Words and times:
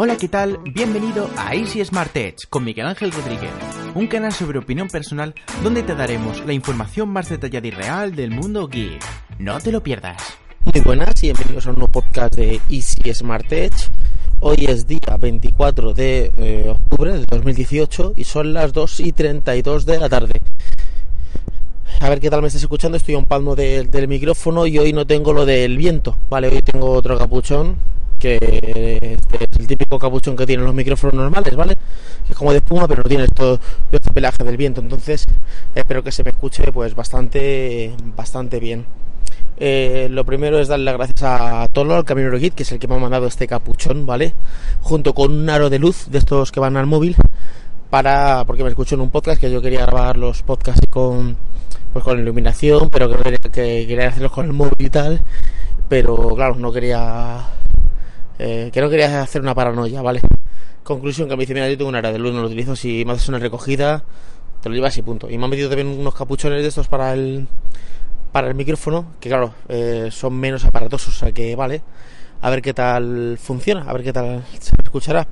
Hola, 0.00 0.16
¿qué 0.16 0.28
tal? 0.28 0.60
Bienvenido 0.62 1.28
a 1.36 1.56
Easy 1.56 1.84
Smart 1.84 2.16
Edge 2.16 2.46
con 2.48 2.62
Miguel 2.62 2.86
Ángel 2.86 3.10
Rodríguez, 3.10 3.50
un 3.96 4.06
canal 4.06 4.32
sobre 4.32 4.60
opinión 4.60 4.86
personal 4.86 5.34
donde 5.64 5.82
te 5.82 5.96
daremos 5.96 6.46
la 6.46 6.52
información 6.52 7.08
más 7.08 7.28
detallada 7.28 7.66
y 7.66 7.72
real 7.72 8.14
del 8.14 8.30
mundo 8.30 8.68
geek. 8.68 9.02
No 9.40 9.58
te 9.58 9.72
lo 9.72 9.82
pierdas. 9.82 10.22
Muy 10.72 10.84
buenas 10.84 11.20
y 11.24 11.32
bienvenidos 11.32 11.66
a 11.66 11.70
un 11.70 11.78
nuevo 11.78 11.90
podcast 11.90 12.36
de 12.36 12.60
Easy 12.70 13.12
Smart 13.12 13.52
Edge. 13.52 13.90
Hoy 14.38 14.66
es 14.68 14.86
día 14.86 15.16
24 15.18 15.92
de 15.94 16.30
eh, 16.36 16.68
octubre 16.68 17.14
de 17.14 17.24
2018 17.28 18.14
y 18.16 18.22
son 18.22 18.52
las 18.52 18.72
2 18.72 19.00
y 19.00 19.10
32 19.10 19.84
de 19.84 19.98
la 19.98 20.08
tarde. 20.08 20.40
A 21.98 22.08
ver 22.08 22.20
qué 22.20 22.30
tal 22.30 22.42
me 22.42 22.46
estás 22.46 22.62
escuchando, 22.62 22.96
estoy 22.96 23.16
a 23.16 23.18
un 23.18 23.24
palmo 23.24 23.56
del 23.56 24.06
micrófono 24.06 24.64
y 24.64 24.78
hoy 24.78 24.92
no 24.92 25.08
tengo 25.08 25.32
lo 25.32 25.44
del 25.44 25.76
viento, 25.76 26.16
¿vale? 26.30 26.46
Hoy 26.46 26.62
tengo 26.62 26.92
otro 26.92 27.18
capuchón, 27.18 27.78
que 28.18 29.16
este 29.20 29.44
es 29.44 29.60
el 29.60 29.66
típico 29.66 29.98
capuchón 29.98 30.36
que 30.36 30.46
tienen 30.46 30.66
los 30.66 30.74
micrófonos 30.74 31.14
normales, 31.14 31.54
¿vale? 31.56 31.76
Que 32.26 32.32
es 32.32 32.38
como 32.38 32.52
de 32.52 32.58
espuma, 32.58 32.86
pero 32.88 33.02
no 33.02 33.08
tiene 33.08 33.28
todo 33.28 33.58
este 33.92 34.12
pelaje 34.12 34.44
del 34.44 34.56
viento, 34.56 34.80
entonces 34.80 35.26
espero 35.74 36.02
que 36.02 36.12
se 36.12 36.24
me 36.24 36.30
escuche 36.30 36.72
pues 36.72 36.94
bastante, 36.94 37.94
bastante 38.16 38.60
bien. 38.60 38.86
Eh, 39.60 40.08
lo 40.10 40.24
primero 40.24 40.60
es 40.60 40.68
darle 40.68 40.84
las 40.84 40.94
gracias 40.94 41.22
a 41.24 41.66
Tolo, 41.72 41.96
al 41.96 42.04
Camino 42.04 42.36
Git, 42.38 42.54
que 42.54 42.62
es 42.62 42.72
el 42.72 42.78
que 42.78 42.86
me 42.86 42.94
ha 42.94 42.98
mandado 42.98 43.26
este 43.26 43.48
capuchón, 43.48 44.06
¿vale? 44.06 44.34
Junto 44.82 45.14
con 45.14 45.32
un 45.32 45.50
aro 45.50 45.68
de 45.68 45.80
luz 45.80 46.06
de 46.10 46.18
estos 46.18 46.52
que 46.52 46.60
van 46.60 46.76
al 46.76 46.86
móvil, 46.86 47.16
para 47.90 48.44
porque 48.44 48.62
me 48.62 48.68
escucho 48.68 48.94
en 48.94 49.00
un 49.00 49.10
podcast 49.10 49.40
que 49.40 49.50
yo 49.50 49.60
quería 49.60 49.80
grabar 49.86 50.16
los 50.16 50.42
podcasts 50.42 50.86
con 50.90 51.36
pues 51.92 52.04
con 52.04 52.18
iluminación, 52.20 52.90
pero 52.90 53.08
que, 53.10 53.38
que 53.50 53.86
quería 53.86 54.08
hacerlos 54.08 54.32
con 54.32 54.46
el 54.46 54.52
móvil 54.52 54.74
y 54.78 54.90
tal, 54.90 55.22
pero 55.88 56.34
claro, 56.36 56.54
no 56.54 56.70
quería 56.70 57.46
eh, 58.38 58.70
que 58.72 58.80
no 58.80 58.88
quería 58.90 59.22
hacer 59.22 59.42
una 59.42 59.54
paranoia, 59.54 60.02
¿vale? 60.02 60.20
Conclusión 60.82 61.28
que 61.28 61.36
me 61.36 61.42
dice, 61.42 61.54
mira, 61.54 61.68
yo 61.68 61.76
tengo 61.76 61.88
un 61.88 61.96
área 61.96 62.12
de 62.12 62.18
luz, 62.18 62.32
no 62.32 62.40
lo 62.40 62.46
utilizo, 62.46 62.76
si 62.76 63.04
me 63.04 63.12
haces 63.12 63.28
una 63.28 63.38
recogida, 63.38 64.04
te 64.62 64.68
lo 64.68 64.74
llevas 64.74 64.96
y 64.98 65.02
punto. 65.02 65.30
Y 65.30 65.38
me 65.38 65.44
han 65.44 65.50
metido 65.50 65.68
también 65.68 65.88
unos 65.88 66.14
capuchones 66.14 66.62
de 66.62 66.68
estos 66.68 66.88
para 66.88 67.12
el 67.12 67.46
para 68.32 68.48
el 68.48 68.54
micrófono, 68.54 69.06
que 69.20 69.28
claro, 69.28 69.54
eh, 69.68 70.08
son 70.10 70.34
menos 70.34 70.64
aparatosos, 70.64 71.16
o 71.16 71.18
sea 71.18 71.32
que 71.32 71.56
vale. 71.56 71.82
A 72.40 72.50
ver 72.50 72.62
qué 72.62 72.72
tal 72.72 73.38
funciona, 73.40 73.82
a 73.82 73.92
ver 73.92 74.04
qué 74.04 74.12
tal 74.12 74.44
se 74.60 74.72
escuchará. 74.82 75.26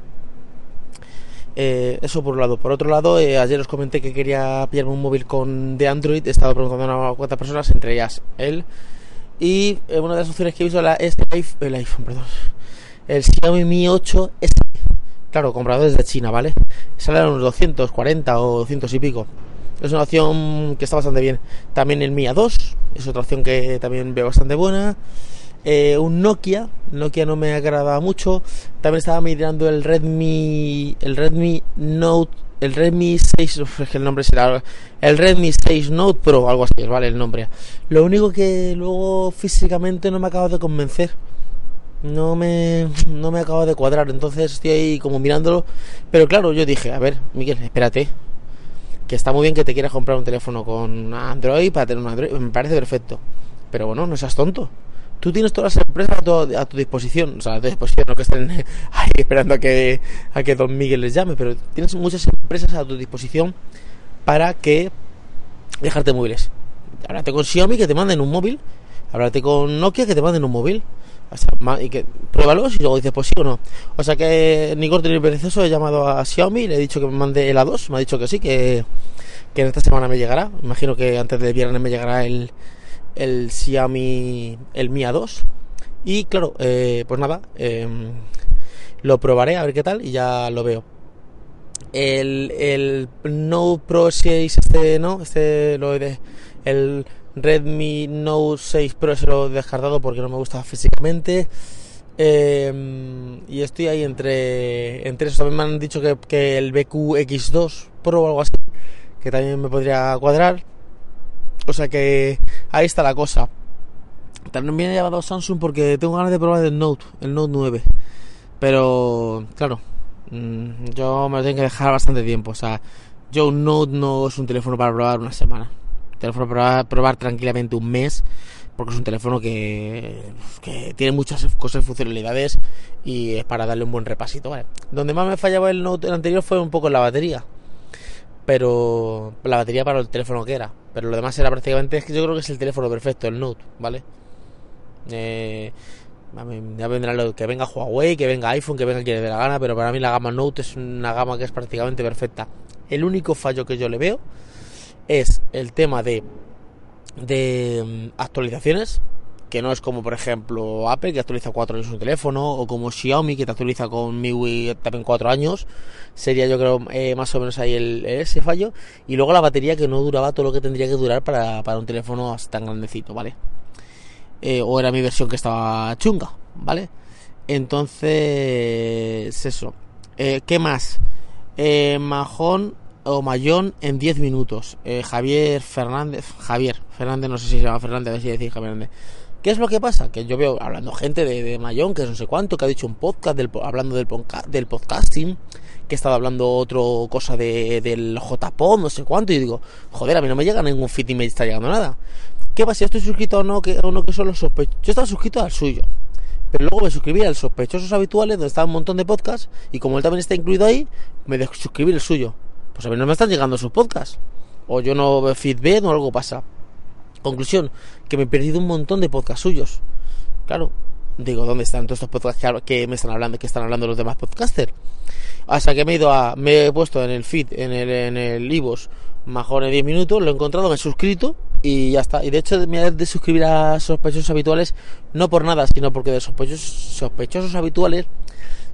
Eh, 1.59 1.99
eso 2.03 2.23
por 2.23 2.35
un 2.35 2.41
lado. 2.41 2.59
Por 2.59 2.71
otro 2.71 2.91
lado, 2.91 3.19
eh, 3.19 3.39
ayer 3.39 3.59
os 3.59 3.67
comenté 3.67 4.03
que 4.03 4.13
quería 4.13 4.69
pillarme 4.71 4.93
un 4.93 5.01
móvil 5.01 5.25
con 5.25 5.79
de 5.79 5.89
Android. 5.89 6.27
He 6.27 6.31
estado 6.31 6.55
preguntando 6.55 6.93
a 6.93 6.99
unas 6.99 7.17
cuantas 7.17 7.39
personas, 7.39 7.71
entre 7.71 7.95
ellas 7.95 8.23
él. 8.37 8.65
Y 9.41 9.79
eh, 9.89 10.01
una 10.01 10.15
de 10.15 10.21
las 10.21 10.31
opciones 10.31 10.55
que 10.55 10.63
he 10.63 10.67
visto 10.67 10.83
la, 10.83 10.95
es 10.95 11.17
el 11.61 11.75
iPhone, 11.75 12.05
perdón. 12.05 12.25
El 13.09 13.23
Xiaomi 13.23 13.65
Mi 13.65 13.89
8 13.89 14.31
S. 14.41 14.53
Claro, 15.31 15.53
comprado 15.53 15.85
desde 15.85 16.03
China, 16.03 16.33
¿vale? 16.33 16.53
Sale 16.97 17.21
a 17.21 17.29
unos 17.29 17.41
240 17.41 18.41
o 18.41 18.59
200 18.59 18.93
y 18.95 18.99
pico. 18.99 19.27
Es 19.81 19.93
una 19.93 20.03
opción 20.03 20.75
que 20.77 20.85
está 20.85 20.97
bastante 20.97 21.21
bien. 21.21 21.39
También 21.73 22.03
el 22.03 22.11
Mi 22.11 22.25
A2 22.25 22.75
es 22.97 23.07
otra 23.07 23.21
opción 23.21 23.45
que 23.45 23.79
también 23.79 24.13
veo 24.13 24.27
bastante 24.27 24.57
buena. 24.57 24.97
Eh, 25.65 25.97
un 25.99 26.21
Nokia, 26.21 26.69
Nokia 26.91 27.27
no 27.27 27.37
me 27.37 27.53
agrada 27.53 28.01
mucho. 28.01 28.43
También 28.81 28.99
estaba 28.99 29.21
mirando 29.21 29.69
el 29.69 29.85
Redmi, 29.85 30.97
el 31.01 31.15
Redmi 31.15 31.63
Note, 31.77 32.37
el 32.61 32.75
Redmi 32.75 33.19
6, 33.19 33.63
es 33.79 33.89
que 33.89 33.99
el 33.99 34.05
nombre 34.05 34.25
será 34.25 34.63
el 35.01 35.19
Redmi 35.19 35.53
6 35.53 35.91
Note 35.91 36.21
Pro, 36.25 36.49
algo 36.49 36.65
así, 36.65 36.87
vale 36.89 37.07
el 37.07 37.19
nombre. 37.19 37.49
Lo 37.89 38.05
único 38.05 38.33
que 38.33 38.75
luego 38.77 39.31
físicamente 39.31 40.11
no 40.11 40.19
me 40.19 40.27
acaba 40.27 40.49
de 40.49 40.59
convencer. 40.59 41.11
No 42.03 42.37
me, 42.37 42.89
no 43.09 43.31
me 43.31 43.41
acaba 43.41 43.67
de 43.67 43.75
cuadrar, 43.75 44.11
entonces 44.11 44.53
estoy 44.53 44.71
ahí 44.71 44.99
como 44.99 45.19
mirándolo. 45.19 45.65
Pero 46.11 46.29
claro, 46.29 46.53
yo 46.53 46.67
dije, 46.67 46.93
a 46.93 46.99
ver, 46.99 47.19
Miguel, 47.35 47.59
espérate. 47.63 48.09
Que 49.07 49.17
está 49.17 49.33
muy 49.33 49.43
bien 49.43 49.55
que 49.55 49.65
te 49.65 49.73
quieras 49.73 49.93
comprar 49.93 50.19
un 50.19 50.25
teléfono 50.25 50.65
con 50.65 51.15
Android 51.15 51.73
para 51.73 51.87
tener 51.87 52.03
un 52.03 52.11
Android, 52.11 52.33
me 52.33 52.51
parece 52.51 52.75
perfecto. 52.75 53.21
Pero 53.71 53.87
bueno, 53.87 54.07
no 54.07 54.17
seas 54.17 54.35
tonto 54.35 54.69
tú 55.21 55.33
tienes 55.33 55.53
todas 55.53 55.75
las 55.75 55.87
empresas 55.87 56.19
a 56.19 56.23
tu, 56.23 56.33
a 56.33 56.65
tu, 56.67 56.77
disposición, 56.77 57.39
o 57.39 57.41
sea, 57.41 57.55
a 57.55 57.61
tu 57.61 57.67
disposición, 57.69 58.05
no 58.09 58.15
que 58.15 58.23
estén 58.23 58.51
ahí 58.93 59.11
esperando 59.15 59.55
a 59.55 59.59
que, 59.59 60.01
a 60.35 60.43
que 60.43 60.55
Don 60.55 60.77
Miguel 60.77 61.01
les 61.01 61.15
llame, 61.15 61.37
pero 61.37 61.57
tienes 61.75 61.95
muchas 61.95 62.27
empresas 62.27 62.75
a 62.75 62.85
tu 62.85 62.97
disposición 62.97 63.55
para 64.25 64.55
que 64.55 64.91
dejarte 65.81 66.13
móviles. 66.13 66.51
Háblate 67.09 67.33
con 67.33 67.45
Xiaomi 67.45 67.77
que 67.77 67.87
te 67.87 67.95
manden 67.95 68.21
un 68.21 68.31
móvil, 68.31 68.59
háblate 69.13 69.43
con 69.43 69.81
Nokia 69.81 70.07
que 70.07 70.15
te 70.15 70.23
manden 70.23 70.45
un 70.45 70.51
móvil, 70.51 70.83
y 71.81 71.89
que 71.89 72.05
pruébalos 72.31 72.77
y 72.77 72.79
luego 72.79 72.97
dices 72.97 73.13
pues 73.13 73.27
sí 73.29 73.35
o 73.37 73.45
no. 73.45 73.59
O 73.97 74.05
sea 74.05 74.17
que 74.17 74.75
ni 74.77 74.89
corto 74.89 75.09
ni 75.09 75.21
perezoso 75.21 75.65
he 75.65 75.71
llamado 75.71 76.09
a 76.09 76.25
Xiaomi, 76.25 76.69
le 76.69 76.77
he 76.77 76.79
dicho 76.79 77.01
que 77.01 77.07
me 77.07 77.13
mande 77.13 77.51
el 77.51 77.57
A2, 77.57 77.91
me 77.91 77.97
ha 77.97 78.01
dicho 78.01 78.19
que 78.19 78.29
sí, 78.29 78.39
que, 78.39 78.85
que 79.55 79.63
en 79.63 79.69
esta 79.69 79.81
semana 79.81 80.09
me 80.09 80.19
llegará. 80.19 80.51
Imagino 80.63 80.97
que 80.97 81.19
antes 81.19 81.41
del 81.41 81.53
viernes 81.53 81.81
me 81.81 81.91
llegará 81.91 82.25
el, 82.25 82.51
el 83.15 83.51
Xiaomi, 83.51 84.59
el 84.75 84.91
Mi 84.91 85.03
A2. 85.03 85.43
Y 86.05 86.25
claro, 86.25 86.55
eh, 86.59 87.05
pues 87.09 87.19
nada, 87.19 87.41
eh, 87.57 87.89
lo 89.03 89.19
probaré 89.19 89.57
a 89.57 89.65
ver 89.65 89.75
qué 89.75 89.83
tal 89.83 90.05
y 90.05 90.13
ya 90.13 90.51
lo 90.51 90.63
veo. 90.63 90.85
El, 91.93 92.53
el 92.59 93.09
Note 93.25 93.83
Pro 93.87 94.11
6, 94.11 94.59
este 94.59 94.99
no, 94.99 95.23
este 95.23 95.79
lo 95.79 95.99
de, 95.99 96.19
el 96.65 97.07
Redmi 97.37 98.09
Note 98.09 98.63
6 98.63 98.95
Pro 98.95 99.15
se 99.15 99.27
lo 99.27 99.47
he 99.47 99.51
descartado 99.51 100.01
porque 100.01 100.21
no 100.21 100.29
me 100.29 100.37
gusta 100.37 100.63
físicamente. 100.63 101.49
Eh, 102.19 103.43
y 103.47 103.61
estoy 103.61 103.89
ahí 103.89 104.03
entre, 104.03 105.07
entre 105.07 105.29
eso. 105.29 105.45
También 105.45 105.57
me 105.57 105.63
han 105.75 105.79
dicho 105.79 106.01
que, 106.01 106.59
el 106.59 106.73
BQ 106.73 107.19
X2 107.19 107.89
Pro 108.03 108.23
o 108.23 108.27
algo 108.27 108.41
así, 108.41 108.53
que 109.21 109.31
también 109.31 109.61
me 109.61 109.69
podría 109.69 110.17
cuadrar. 110.19 110.65
O 111.67 111.73
sea 111.73 111.89
que 111.89 112.39
ahí 112.71 112.87
está 112.87 113.03
la 113.03 113.15
cosa. 113.15 113.49
También 114.51 114.91
ha 114.91 114.95
llamado 114.95 115.21
Samsung 115.21 115.59
porque 115.59 115.99
tengo 115.99 116.17
ganas 116.17 116.31
de 116.31 116.39
probar 116.39 116.65
el 116.65 116.79
Note, 116.79 117.05
el 117.21 117.35
Note 117.35 117.53
9. 117.53 117.83
Pero, 118.61 119.45
claro, 119.57 119.81
mm, 120.31 120.87
yo 120.95 121.29
me 121.29 121.39
lo 121.39 121.45
tengo 121.45 121.57
que 121.57 121.63
dejar 121.63 121.93
bastante 121.93 122.23
tiempo. 122.23 122.53
O 122.53 122.55
sea, 122.55 122.81
yo 123.31 123.49
un 123.49 123.65
Note 123.65 123.93
no 123.93 124.29
es 124.29 124.39
un 124.39 124.47
teléfono 124.47 124.79
para 124.79 124.95
probar 124.95 125.21
una 125.21 125.33
semana. 125.33 125.71
Teléfono 126.19 126.49
para 126.49 126.85
probar, 126.85 127.17
tranquilamente 127.17 127.77
un 127.77 127.91
mes. 127.91 128.25
Porque 128.77 128.93
es 128.93 128.99
un 128.99 129.05
teléfono 129.05 129.41
que, 129.41 130.23
que 130.61 130.93
tiene 130.95 131.13
muchas 131.13 131.47
cosas 131.57 131.83
y 131.83 131.87
funcionalidades 131.87 132.59
y 133.07 133.37
es 133.37 133.45
para 133.45 133.65
darle 133.65 133.85
un 133.85 133.93
buen 133.93 134.05
repasito, 134.05 134.51
¿vale? 134.51 134.67
Donde 134.91 135.15
más 135.15 135.27
me 135.27 135.39
fallaba 135.39 135.71
el 135.71 135.83
Note 135.83 136.11
anterior 136.11 136.43
fue 136.43 136.61
un 136.61 136.69
poco 136.69 136.89
en 136.89 136.93
la 136.93 137.01
batería 137.01 137.43
pero 138.47 139.35
la 139.43 139.57
batería 139.59 139.85
para 139.85 139.99
el 139.99 140.09
teléfono 140.09 140.45
que 140.45 140.55
era. 140.55 140.73
Pero 140.95 141.11
lo 141.11 141.17
demás 141.17 141.39
era 141.39 141.51
prácticamente, 141.51 141.99
es 141.99 142.05
que 142.05 142.15
yo 142.15 142.23
creo 142.23 142.35
que 142.35 142.41
es 142.41 142.49
el 142.49 142.59
teléfono 142.59 142.89
perfecto, 142.89 143.27
el 143.27 143.39
Note, 143.39 143.63
¿vale? 143.79 144.03
Eh, 145.11 145.73
ya 146.79 146.89
vendrá 146.89 147.13
lo 147.13 147.35
que 147.35 147.47
venga 147.47 147.67
Huawei, 147.67 148.17
que 148.17 148.27
venga 148.27 148.51
iPhone, 148.51 148.77
que 148.77 148.85
venga 148.85 149.03
quien 149.03 149.17
le 149.17 149.23
dé 149.23 149.29
la 149.29 149.37
gana, 149.37 149.59
pero 149.59 149.77
para 149.77 149.93
mí 149.93 149.99
la 149.99 150.13
gama 150.13 150.31
Note 150.31 150.63
es 150.63 150.77
una 150.77 151.13
gama 151.13 151.37
que 151.37 151.45
es 151.45 151.53
prácticamente 151.53 152.03
perfecta. 152.03 152.47
El 152.89 153.05
único 153.05 153.35
fallo 153.35 153.67
que 153.67 153.77
yo 153.77 153.89
le 153.89 153.99
veo 153.99 154.21
es 155.09 155.43
el 155.53 155.73
tema 155.73 156.03
de, 156.03 156.23
de 157.17 158.11
mm, 158.15 158.21
actualizaciones, 158.21 159.01
que 159.51 159.63
no 159.63 159.71
es 159.73 159.81
como 159.81 160.03
por 160.03 160.13
ejemplo 160.13 160.91
Apple 160.91 161.13
que 161.13 161.21
actualiza 161.21 161.51
4 161.51 161.77
años 161.77 161.91
un 161.91 161.99
teléfono 161.99 162.53
o 162.53 162.67
como 162.67 162.91
Xiaomi 162.91 163.37
que 163.37 163.47
te 163.47 163.53
actualiza 163.53 163.89
con 163.89 164.21
MIUI 164.21 164.77
también 164.83 165.05
4 165.05 165.31
años. 165.31 165.67
Sería 166.15 166.47
yo 166.47 166.59
creo 166.59 166.81
eh, 166.91 167.15
más 167.15 167.35
o 167.35 167.41
menos 167.41 167.59
ahí 167.59 167.75
el, 167.75 168.05
ese 168.07 168.43
fallo. 168.43 168.73
Y 169.07 169.17
luego 169.17 169.33
la 169.33 169.41
batería 169.41 169.77
que 169.77 169.89
no 169.89 170.01
duraba 170.03 170.33
todo 170.33 170.47
lo 170.47 170.53
que 170.53 170.61
tendría 170.61 170.87
que 170.87 170.93
durar 170.93 171.23
para, 171.23 171.63
para 171.63 171.79
un 171.79 171.87
teléfono 171.87 172.37
tan 172.51 172.65
grandecito 172.65 173.15
vale 173.15 173.35
eh, 174.43 174.63
o 174.63 174.79
era 174.81 174.93
mi 174.93 175.01
versión 175.01 175.29
que 175.29 175.37
estaba 175.37 175.97
chunga 175.97 176.31
vale 176.57 176.89
entonces 177.49 179.47
eso. 179.47 179.75
Eh, 180.19 180.41
qué 180.45 180.59
más 180.59 180.99
majón 182.01 182.75
o 183.07 183.23
Mayón 183.23 183.75
en 183.81 183.99
10 183.99 184.19
minutos. 184.19 184.77
Javier 185.05 185.63
Fernández, 185.63 186.27
Javier 186.39 186.77
Fernández, 186.91 187.31
no 187.31 187.39
sé 187.39 187.47
si 187.47 187.59
se 187.59 187.63
llama 187.63 187.81
Fernández, 187.81 188.09
a 188.09 188.13
ver 188.13 188.21
si 188.21 188.29
decir 188.29 188.51
Javier 188.51 188.73
Fernández. 188.73 188.91
¿Qué 189.47 189.53
es 189.53 189.59
lo 189.59 189.69
que 189.69 189.81
pasa? 189.81 190.11
Que 190.11 190.27
yo 190.27 190.37
veo 190.37 190.61
hablando 190.61 190.91
gente 190.91 191.25
de, 191.25 191.57
Mayón, 191.61 191.95
que 191.95 192.05
no 192.05 192.17
sé 192.17 192.27
cuánto, 192.27 192.57
que 192.57 192.65
ha 192.65 192.69
dicho 192.69 192.85
un 192.85 192.97
podcast 192.97 193.37
del, 193.37 193.49
hablando 193.63 193.95
del, 193.95 194.07
podcasting, 194.67 195.37
que 195.87 195.95
estaba 195.95 196.17
hablando 196.17 196.51
otro 196.51 197.07
cosa 197.09 197.37
de, 197.37 197.81
del 197.81 198.19
JPod, 198.19 198.81
no 198.81 198.91
sé 198.91 199.05
cuánto, 199.05 199.33
y 199.33 199.39
digo, 199.39 199.61
joder, 199.93 200.17
a 200.17 200.21
mí 200.21 200.27
no 200.27 200.35
me 200.35 200.45
llega 200.45 200.65
ningún 200.65 200.89
fit 200.89 201.09
y 201.11 201.15
me 201.15 201.25
está 201.25 201.45
llegando 201.45 201.69
nada. 201.69 201.97
¿Qué 202.57 202.67
pasa? 202.67 202.79
Si 202.79 202.85
estoy 202.87 203.01
suscrito 203.01 203.39
o 203.39 203.45
no, 203.45 203.63
que, 203.63 203.79
o 203.81 204.03
que 204.03 204.13
son 204.13 204.27
los 204.27 204.41
sospechosos. 204.41 204.81
Yo 204.83 204.91
estaba 204.91 205.07
suscrito 205.07 205.41
al 205.41 205.53
suyo. 205.53 205.83
Pero 206.51 206.65
luego 206.65 206.85
me 206.85 206.91
suscribí 206.91 207.23
al 207.23 207.37
sospechosos 207.37 207.93
habituales, 207.93 208.39
donde 208.39 208.49
está 208.49 208.65
un 208.65 208.73
montón 208.73 208.97
de 208.97 209.05
podcasts, 209.05 209.49
y 209.71 209.79
como 209.79 209.97
él 209.99 210.03
también 210.03 210.19
está 210.19 210.35
incluido 210.35 210.67
ahí, 210.67 210.89
me 211.27 211.39
suscribí 211.47 211.93
el 211.93 212.01
suyo. 212.01 212.35
Pues 212.77 212.85
a 212.85 212.91
mí 212.91 212.97
no 212.97 213.07
me 213.07 213.13
están 213.13 213.31
llegando 213.31 213.57
sus 213.57 213.73
podcasts. 213.73 214.19
O 214.69 214.83
yo 214.83 214.95
no 214.95 215.23
veo 215.23 215.35
feedback 215.35 215.83
o 215.85 215.91
algo 215.91 216.13
pasa. 216.13 216.43
Conclusión, 217.23 217.71
que 218.07 218.19
me 218.19 218.25
he 218.25 218.27
perdido 218.27 218.59
un 218.59 218.67
montón 218.67 219.01
de 219.01 219.09
podcasts 219.09 219.41
suyos. 219.41 219.81
Claro, 220.47 220.71
digo, 221.17 221.47
¿dónde 221.47 221.65
están 221.65 221.87
todos 221.87 222.03
estos 222.03 222.11
podcasts 222.11 222.63
que, 222.67 222.87
me 222.87 222.97
están 222.97 223.13
hablando, 223.13 223.39
que 223.39 223.47
están 223.47 223.63
hablando 223.63 223.87
los 223.87 223.97
demás 223.97 224.17
podcasters? 224.17 224.75
Hasta 225.47 225.75
que 225.75 225.87
me 225.87 225.93
he 225.93 225.95
ido 225.97 226.13
a, 226.13 226.37
me 226.37 226.67
he 226.67 226.73
puesto 226.73 227.03
en 227.03 227.11
el 227.11 227.25
feed, 227.25 227.49
en 227.53 227.73
el, 227.73 227.89
en 227.89 228.17
el 228.19 228.53
Ivos, 228.53 228.91
mejor 229.25 229.65
en 229.65 229.71
10 229.71 229.85
minutos, 229.85 230.21
lo 230.21 230.31
he 230.31 230.35
encontrado, 230.35 230.69
me 230.69 230.75
he 230.75 230.79
suscrito 230.79 231.35
y 231.63 231.93
ya 231.93 232.01
está. 232.01 232.23
Y 232.23 232.29
de 232.29 232.39
hecho 232.39 232.67
me 232.69 232.83
he 232.83 232.91
de 232.91 233.07
suscribir 233.07 233.45
a 233.45 233.81
sospechosos 233.81 234.29
habituales, 234.29 234.75
no 235.15 235.31
por 235.31 235.45
nada, 235.45 235.67
sino 235.67 235.93
porque 235.95 236.13
de 236.13 236.21
sospechosos, 236.21 236.61
sospechosos 236.61 237.55
habituales 237.55 238.07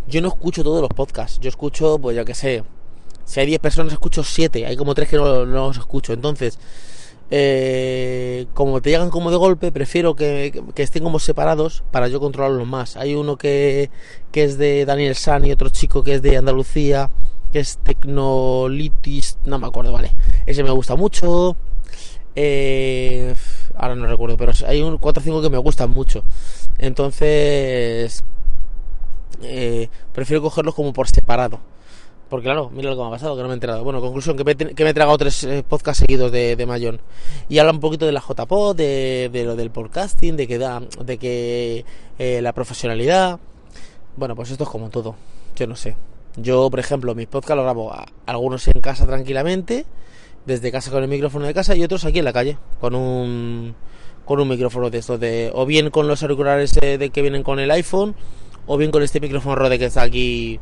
yo 0.09 0.21
no 0.21 0.29
escucho 0.29 0.65
todos 0.65 0.81
los 0.81 0.91
podcasts. 0.91 1.39
Yo 1.41 1.49
escucho, 1.49 1.99
pues 1.99 2.17
ya 2.17 2.25
que 2.25 2.35
sé, 2.35 2.65
si 3.25 3.41
hay 3.41 3.47
10 3.47 3.61
personas 3.61 3.93
escucho 3.93 4.25
7, 4.25 4.67
hay 4.67 4.77
como 4.77 4.95
3 4.95 5.09
que 5.09 5.17
no, 5.17 5.45
los 5.45 5.77
escucho. 5.77 6.13
Entonces, 6.13 6.59
eh, 7.31 8.47
como 8.55 8.81
te 8.83 8.91
llegan 8.91 9.11
como 9.11 9.31
de 9.31 9.37
golpe, 9.37 9.73
prefiero 9.73 10.15
que, 10.15 10.63
que, 10.75 10.83
estén 10.83 11.03
como 11.03 11.19
separados 11.19 11.85
para 11.91 12.09
yo 12.09 12.21
controlarlos 12.21 12.67
más. 12.67 12.97
Hay 12.97 13.15
uno 13.15 13.37
que, 13.37 13.91
que 14.31 14.45
es 14.45 14.59
de 14.59 14.85
Daniel 14.85 15.15
San 15.15 15.45
y 15.45 15.53
otro 15.53 15.69
chico 15.71 16.03
que 16.03 16.15
es 16.15 16.23
de 16.23 16.37
Andalucía, 16.37 17.11
que 17.53 17.61
es 17.61 17.79
Tecnolitis, 17.79 19.39
no 19.45 19.59
me 19.59 19.67
acuerdo, 19.67 19.93
vale. 19.93 20.13
Ese 20.47 20.63
me 20.63 20.71
gusta 20.71 20.97
mucho. 20.97 21.57
Eh, 22.35 23.35
ahora 23.75 23.95
no 23.95 24.07
recuerdo, 24.07 24.37
pero 24.37 24.53
hay 24.67 24.81
un 24.83 24.97
4 24.99 25.21
o 25.21 25.25
5 25.25 25.43
que 25.43 25.51
me 25.51 25.59
gustan 25.59 25.91
mucho. 25.91 26.25
Entonces, 26.79 28.25
eh, 29.43 29.89
prefiero 30.13 30.43
cogerlos 30.43 30.75
como 30.75 30.93
por 30.93 31.09
separado. 31.09 31.61
Porque 32.33 32.45
claro, 32.45 32.71
mira 32.73 32.89
lo 32.89 32.97
que 32.97 33.03
me 33.03 33.09
ha 33.09 33.11
pasado, 33.11 33.37
que 33.37 33.43
no 33.43 33.49
me 33.49 33.53
he 33.53 33.57
enterado. 33.57 33.85
Bueno, 33.85 34.01
conclusión, 34.01 34.39
que 34.39 34.43
me, 34.43 34.57
que 34.57 34.85
me 34.85 34.89
he 34.89 34.95
tragado 34.95 35.19
tres 35.19 35.45
eh, 35.45 35.63
podcasts 35.69 35.99
seguidos 35.99 36.33
de, 36.33 36.57
de 36.57 36.65
Mayón. 36.65 36.99
Y 37.51 37.59
habla 37.59 37.73
un 37.73 37.81
poquito 37.81 38.07
de 38.07 38.13
la 38.13 38.23
JPod, 38.27 38.75
de, 38.75 39.29
de 39.31 39.45
lo 39.45 39.55
del 39.55 39.71
podcasting, 39.71 40.35
de 40.35 40.49
que 40.49 40.57
da, 40.57 40.81
de 40.81 41.19
que 41.19 41.85
eh, 42.19 42.41
la 42.41 42.55
profesionalidad. 42.55 43.39
Bueno, 44.17 44.35
pues 44.35 44.51
esto 44.51 44.65
es 44.65 44.71
como 44.71 44.89
todo. 44.89 45.15
Yo 45.57 45.67
no 45.67 45.77
sé. 45.77 45.95
Yo, 46.39 46.71
por 46.71 46.81
ejemplo, 46.81 47.15
mis 47.15 47.27
podcasts 47.27 47.57
los 47.57 47.65
grabo 47.65 47.93
algunos 48.25 48.67
en 48.67 48.81
casa 48.81 49.05
tranquilamente, 49.05 49.85
desde 50.47 50.73
casa 50.73 50.91
con 50.91 51.03
el 51.03 51.11
micrófono 51.11 51.45
de 51.45 51.53
casa 51.53 51.77
y 51.77 51.85
otros 51.85 52.07
aquí 52.07 52.21
en 52.21 52.25
la 52.25 52.33
calle, 52.33 52.57
con 52.81 52.95
un 52.95 53.75
con 54.25 54.41
un 54.41 54.49
micrófono 54.49 54.89
de 54.89 54.97
estos 54.97 55.21
de 55.21 55.51
o 55.53 55.67
bien 55.67 55.91
con 55.91 56.09
los 56.09 56.23
auriculares 56.23 56.79
eh, 56.81 56.97
de 56.97 57.11
que 57.11 57.21
vienen 57.21 57.43
con 57.43 57.59
el 57.59 57.71
iPhone 57.71 58.15
o 58.67 58.79
bien 58.79 58.91
con 58.91 59.03
este 59.03 59.21
micrófono 59.21 59.55
Rode 59.55 59.79
que 59.79 59.85
está 59.85 60.01
aquí 60.01 60.59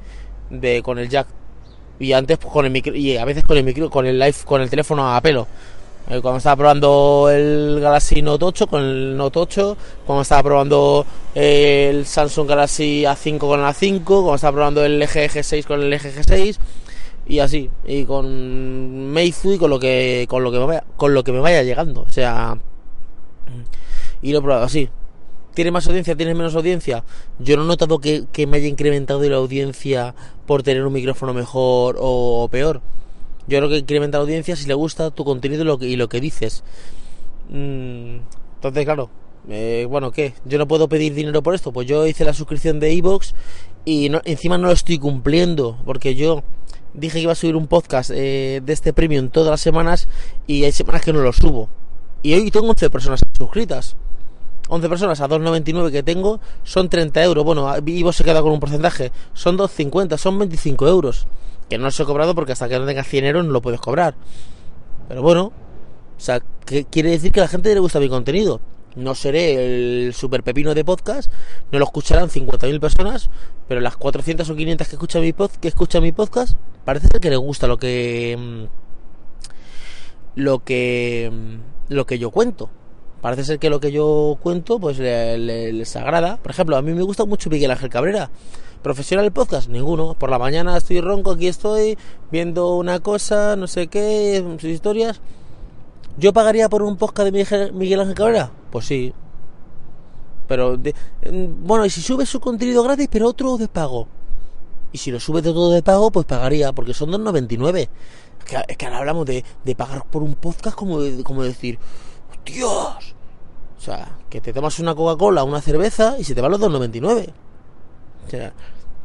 de 0.50 0.82
con 0.82 0.99
el 0.99 1.08
jack 1.08 1.28
y 2.00 2.12
antes 2.14 2.38
pues, 2.38 2.52
con 2.52 2.64
el 2.64 2.73
micro 2.73 2.94
y 2.97 3.17
a 3.17 3.25
veces 3.25 3.44
con 3.44 3.56
el 3.56 3.62
micro 3.62 3.91
con 3.91 4.06
el 4.06 4.19
live 4.19 4.35
con 4.44 4.61
el 4.61 4.69
teléfono 4.69 5.14
a 5.14 5.20
pelo. 5.20 5.47
Eh, 6.08 6.20
cuando 6.20 6.38
estaba 6.38 6.56
probando 6.56 7.29
el 7.31 7.79
Galaxy 7.81 8.23
Note 8.23 8.44
8 8.44 8.67
con 8.67 8.82
el 8.82 9.17
Note 9.17 9.38
8 9.38 9.76
cuando 10.06 10.23
estaba 10.23 10.43
probando 10.43 11.06
el 11.35 12.06
Samsung 12.06 12.49
Galaxy 12.49 13.02
A5 13.02 13.38
con 13.38 13.61
el 13.61 13.67
A5 13.67 14.02
cuando 14.02 14.35
estaba 14.35 14.55
probando 14.55 14.85
el 14.85 14.99
LG 14.99 15.31
G6 15.31 15.64
con 15.67 15.82
el 15.82 15.91
LG 15.91 16.14
G6 16.17 16.58
y 17.29 17.38
así 17.38 17.70
y 17.87 18.05
con 18.06 19.12
Meizu 19.12 19.53
y 19.53 19.58
con 19.58 19.70
lo 19.70 19.79
que 19.79 20.26
con 20.29 20.43
lo 20.43 20.50
que 20.50 20.58
me 20.58 20.64
vaya, 20.64 20.85
con 20.96 21.14
lo 21.14 21.23
que 21.23 21.32
me 21.32 21.41
vaya 21.41 21.62
llegando 21.62 22.00
o 22.00 22.11
sea 22.11 22.56
y 24.23 24.32
lo 24.32 24.38
he 24.38 24.43
probado 24.43 24.64
así 24.64 24.88
¿Tiene 25.55 25.70
más 25.70 25.87
audiencia? 25.87 26.17
¿Tienes 26.17 26.37
menos 26.37 26.55
audiencia? 26.55 27.05
Yo 27.38 27.56
no 27.56 27.64
he 27.64 27.67
notado 27.67 27.99
que, 27.99 28.25
que, 28.32 28.47
me 28.47 28.58
haya 28.58 28.69
incrementado 28.69 29.23
la 29.29 29.37
audiencia 29.37 30.14
por 30.47 30.62
tener 30.62 30.87
un 30.87 30.93
micrófono 30.93 31.35
mejor 31.35 31.97
o, 31.99 32.44
o 32.44 32.49
peor. 32.49 32.81
Yo 33.49 33.58
creo 33.58 33.69
que 33.69 33.79
incrementa 33.79 34.19
la 34.19 34.23
audiencia 34.23 34.55
si 34.55 34.67
le 34.67 34.75
gusta 34.75 35.11
tu 35.11 35.25
contenido 35.25 35.62
y 35.62 35.67
lo 35.67 35.79
que, 35.79 35.88
y 35.88 35.97
lo 35.97 36.08
que 36.08 36.20
dices. 36.20 36.62
Mm, 37.49 38.19
entonces, 38.56 38.85
claro, 38.85 39.11
eh, 39.49 39.87
bueno, 39.88 40.12
¿qué? 40.12 40.35
¿Yo 40.44 40.58
no 40.58 40.69
puedo 40.69 40.88
pedir 40.88 41.14
dinero 41.14 41.43
por 41.43 41.55
esto? 41.55 41.73
Pues 41.73 41.88
yo 41.88 42.06
hice 42.06 42.25
la 42.25 42.35
suscripción 42.35 42.79
de 42.79 42.93
Evox 42.93 43.35
y 43.85 44.08
no, 44.08 44.20
encima 44.25 44.58
no 44.58 44.69
lo 44.69 44.73
estoy 44.73 44.99
cumpliendo 44.99 45.79
porque 45.85 46.14
yo 46.14 46.44
dije 46.94 47.14
que 47.14 47.23
iba 47.23 47.32
a 47.32 47.37
subir 47.37 47.56
un 47.56 47.67
podcast 47.67 48.11
eh, 48.12 48.61
de 48.64 48.73
este 48.73 48.93
premium 48.93 49.31
todas 49.31 49.50
las 49.50 49.61
semanas 49.61 50.08
y 50.46 50.64
hay 50.64 50.73
semanas 50.73 51.03
que 51.03 51.12
no 51.12 51.20
lo 51.20 51.32
subo. 51.32 51.69
Y 52.23 52.35
hoy 52.35 52.50
tengo 52.50 52.69
11 52.69 52.91
personas 52.91 53.20
suscritas. 53.37 53.96
11 54.70 54.88
personas 54.88 55.20
a 55.20 55.28
2,99 55.28 55.90
que 55.90 56.02
tengo 56.02 56.40
son 56.62 56.88
30 56.88 57.22
euros. 57.25 57.44
Bueno, 57.44 57.70
Vivo 57.82 58.12
se 58.12 58.25
queda 58.25 58.40
con 58.40 58.52
un 58.52 58.61
porcentaje. 58.61 59.12
Son 59.34 59.58
2,50, 59.58 60.17
son 60.17 60.38
25 60.38 60.88
euros. 60.88 61.26
Que 61.69 61.76
no 61.76 61.90
se 61.90 62.05
he 62.05 62.06
cobrado 62.06 62.34
porque 62.34 62.52
hasta 62.52 62.69
que 62.69 62.78
no 62.78 62.87
tengas 62.87 63.06
100 63.06 63.25
euros 63.26 63.44
no 63.44 63.52
lo 63.52 63.61
puedes 63.61 63.81
cobrar. 63.81 64.14
Pero 65.08 65.22
bueno, 65.22 65.46
o 65.46 66.20
sea, 66.20 66.40
que 66.64 66.84
quiere 66.84 67.11
decir 67.11 67.32
que 67.32 67.40
a 67.40 67.44
la 67.44 67.49
gente 67.49 67.75
le 67.75 67.81
gusta 67.81 67.99
mi 67.99 68.08
contenido. 68.08 68.61
No 68.94 69.14
seré 69.14 70.06
el 70.06 70.14
super 70.14 70.43
pepino 70.43 70.75
de 70.75 70.84
podcast, 70.84 71.31
no 71.70 71.78
lo 71.78 71.84
escucharán 71.84 72.28
50.000 72.28 72.81
personas, 72.81 73.31
pero 73.69 73.81
las 73.81 73.96
400 73.96 74.50
o 74.50 74.56
500 74.56 74.88
que 74.88 74.94
escuchan 74.96 75.22
mi, 75.22 75.32
pod, 75.32 75.50
que 75.52 75.69
escuchan 75.69 76.02
mi 76.02 76.11
podcast, 76.11 76.55
parece 76.84 77.06
ser 77.06 77.20
que 77.20 77.31
les 77.31 77.38
gusta 77.38 77.69
lo 77.69 77.78
que 77.78 78.69
lo 80.34 80.58
que 80.64 81.31
lo 81.88 82.06
que 82.06 82.19
yo 82.19 82.31
cuento. 82.31 82.70
Parece 83.20 83.44
ser 83.44 83.58
que 83.58 83.69
lo 83.69 83.81
que 83.81 83.93
yo 83.93 84.38
cuento 84.43 84.78
pues 84.78 84.99
le, 84.99 85.37
le, 85.38 85.84
agrada. 85.94 86.38
Por 86.38 86.50
ejemplo, 86.50 86.76
a 86.76 86.82
mí 86.82 86.93
me 86.93 87.02
gusta 87.02 87.26
mucho 87.26 87.50
Miguel 87.50 87.70
Ángel 87.70 87.90
Cabrera. 87.90 88.31
¿Profesional 88.82 89.26
el 89.26 89.32
podcast? 89.32 89.69
Ninguno. 89.69 90.14
Por 90.14 90.31
la 90.31 90.38
mañana 90.38 90.76
estoy 90.76 91.02
ronco, 91.02 91.32
aquí 91.32 91.46
estoy, 91.46 91.99
viendo 92.31 92.76
una 92.76 93.00
cosa, 93.00 93.56
no 93.56 93.67
sé 93.67 93.88
qué, 93.88 94.43
sus 94.58 94.70
historias. 94.70 95.20
¿Yo 96.17 96.32
pagaría 96.32 96.69
por 96.70 96.82
un 96.82 96.96
podcast 96.96 97.31
de 97.31 97.70
Miguel 97.75 98.00
Ángel 98.00 98.14
Cabrera? 98.14 98.50
Pues 98.70 98.87
sí. 98.87 99.12
Pero, 100.49 100.78
de, 100.78 100.94
bueno, 101.62 101.84
y 101.84 101.90
si 101.90 102.00
sube 102.00 102.25
su 102.25 102.40
contenido 102.40 102.82
gratis, 102.82 103.08
pero 103.11 103.28
otro 103.28 103.58
de 103.58 103.69
pago. 103.69 104.08
Y 104.93 104.99
si 104.99 105.11
lo 105.11 105.20
sube 105.20 105.43
de 105.43 105.52
todo 105.52 105.70
de 105.70 105.82
pago, 105.82 106.11
pues 106.11 106.25
pagaría, 106.25 106.72
porque 106.72 106.94
son 106.94 107.11
2,99. 107.11 107.81
Es 107.81 108.44
que, 108.44 108.56
es 108.67 108.76
que 108.78 108.87
ahora 108.87 108.99
hablamos 108.99 109.26
de, 109.26 109.44
de 109.64 109.75
pagar 109.76 110.06
por 110.06 110.22
un 110.22 110.34
podcast 110.34 110.75
como, 110.75 111.00
de, 111.00 111.22
como 111.22 111.44
decir, 111.44 111.78
Dios. 112.44 113.14
O 113.78 113.82
sea, 113.82 114.19
que 114.28 114.40
te 114.40 114.52
tomas 114.52 114.78
una 114.78 114.94
Coca-Cola, 114.94 115.42
una 115.42 115.60
cerveza 115.60 116.16
y 116.19 116.25
se 116.25 116.34
te 116.34 116.40
van 116.40 116.50
los 116.50 116.60
2,99. 116.60 117.32
O 118.26 118.31
sea, 118.31 118.52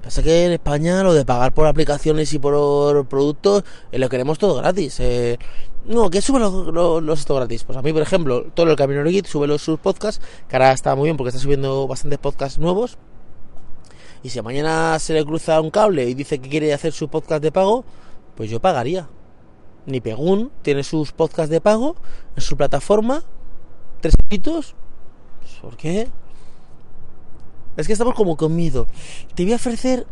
pasa 0.03 0.21
que 0.21 0.45
en 0.45 0.51
España 0.51 1.01
lo 1.01 1.13
de 1.13 1.25
pagar 1.25 1.53
por 1.53 1.67
aplicaciones 1.67 2.33
y 2.33 2.39
por 2.39 3.07
productos 3.07 3.63
eh, 3.91 3.99
lo 3.99 4.09
queremos 4.09 4.37
todo 4.37 4.55
gratis. 4.55 4.99
Eh, 4.99 5.39
no, 5.85 6.09
que 6.09 6.21
sube 6.21 6.39
los, 6.39 6.67
los, 6.67 7.01
los 7.01 7.19
esto 7.19 7.35
gratis. 7.35 7.63
Pues 7.63 7.77
a 7.77 7.81
mí, 7.81 7.93
por 7.93 8.01
ejemplo, 8.01 8.47
todo 8.53 8.69
el 8.69 8.75
Camino 8.75 9.03
Git 9.05 9.27
sube 9.27 9.47
los, 9.47 9.61
sus 9.61 9.79
podcasts, 9.79 10.23
que 10.49 10.55
ahora 10.55 10.71
está 10.73 10.95
muy 10.95 11.05
bien 11.05 11.15
porque 11.17 11.29
está 11.29 11.39
subiendo 11.39 11.87
bastantes 11.87 12.19
podcasts 12.19 12.59
nuevos. 12.59 12.97
Y 14.23 14.29
si 14.29 14.41
mañana 14.41 14.97
se 14.99 15.13
le 15.13 15.23
cruza 15.23 15.61
un 15.61 15.69
cable 15.69 16.09
y 16.09 16.15
dice 16.15 16.39
que 16.39 16.49
quiere 16.49 16.73
hacer 16.73 16.91
su 16.91 17.07
podcast 17.07 17.43
de 17.43 17.51
pago, 17.51 17.85
pues 18.35 18.49
yo 18.49 18.59
pagaría. 18.59 19.07
Ni 19.85 20.01
Pegun 20.01 20.51
tiene 20.61 20.83
sus 20.83 21.11
podcasts 21.11 21.49
de 21.49 21.61
pago 21.61 21.95
en 22.35 22.41
su 22.41 22.57
plataforma. 22.57 23.23
Tres 24.01 24.15
pitos. 24.27 24.75
Pues, 25.39 25.53
¿Por 25.61 25.77
qué? 25.77 26.07
Es 27.77 27.87
que 27.87 27.93
estamos 27.93 28.15
como 28.15 28.37
con 28.37 28.55
miedo. 28.55 28.87
Te 29.35 29.43
voy 29.43 29.53
a 29.53 29.57
ofrecer 29.57 30.07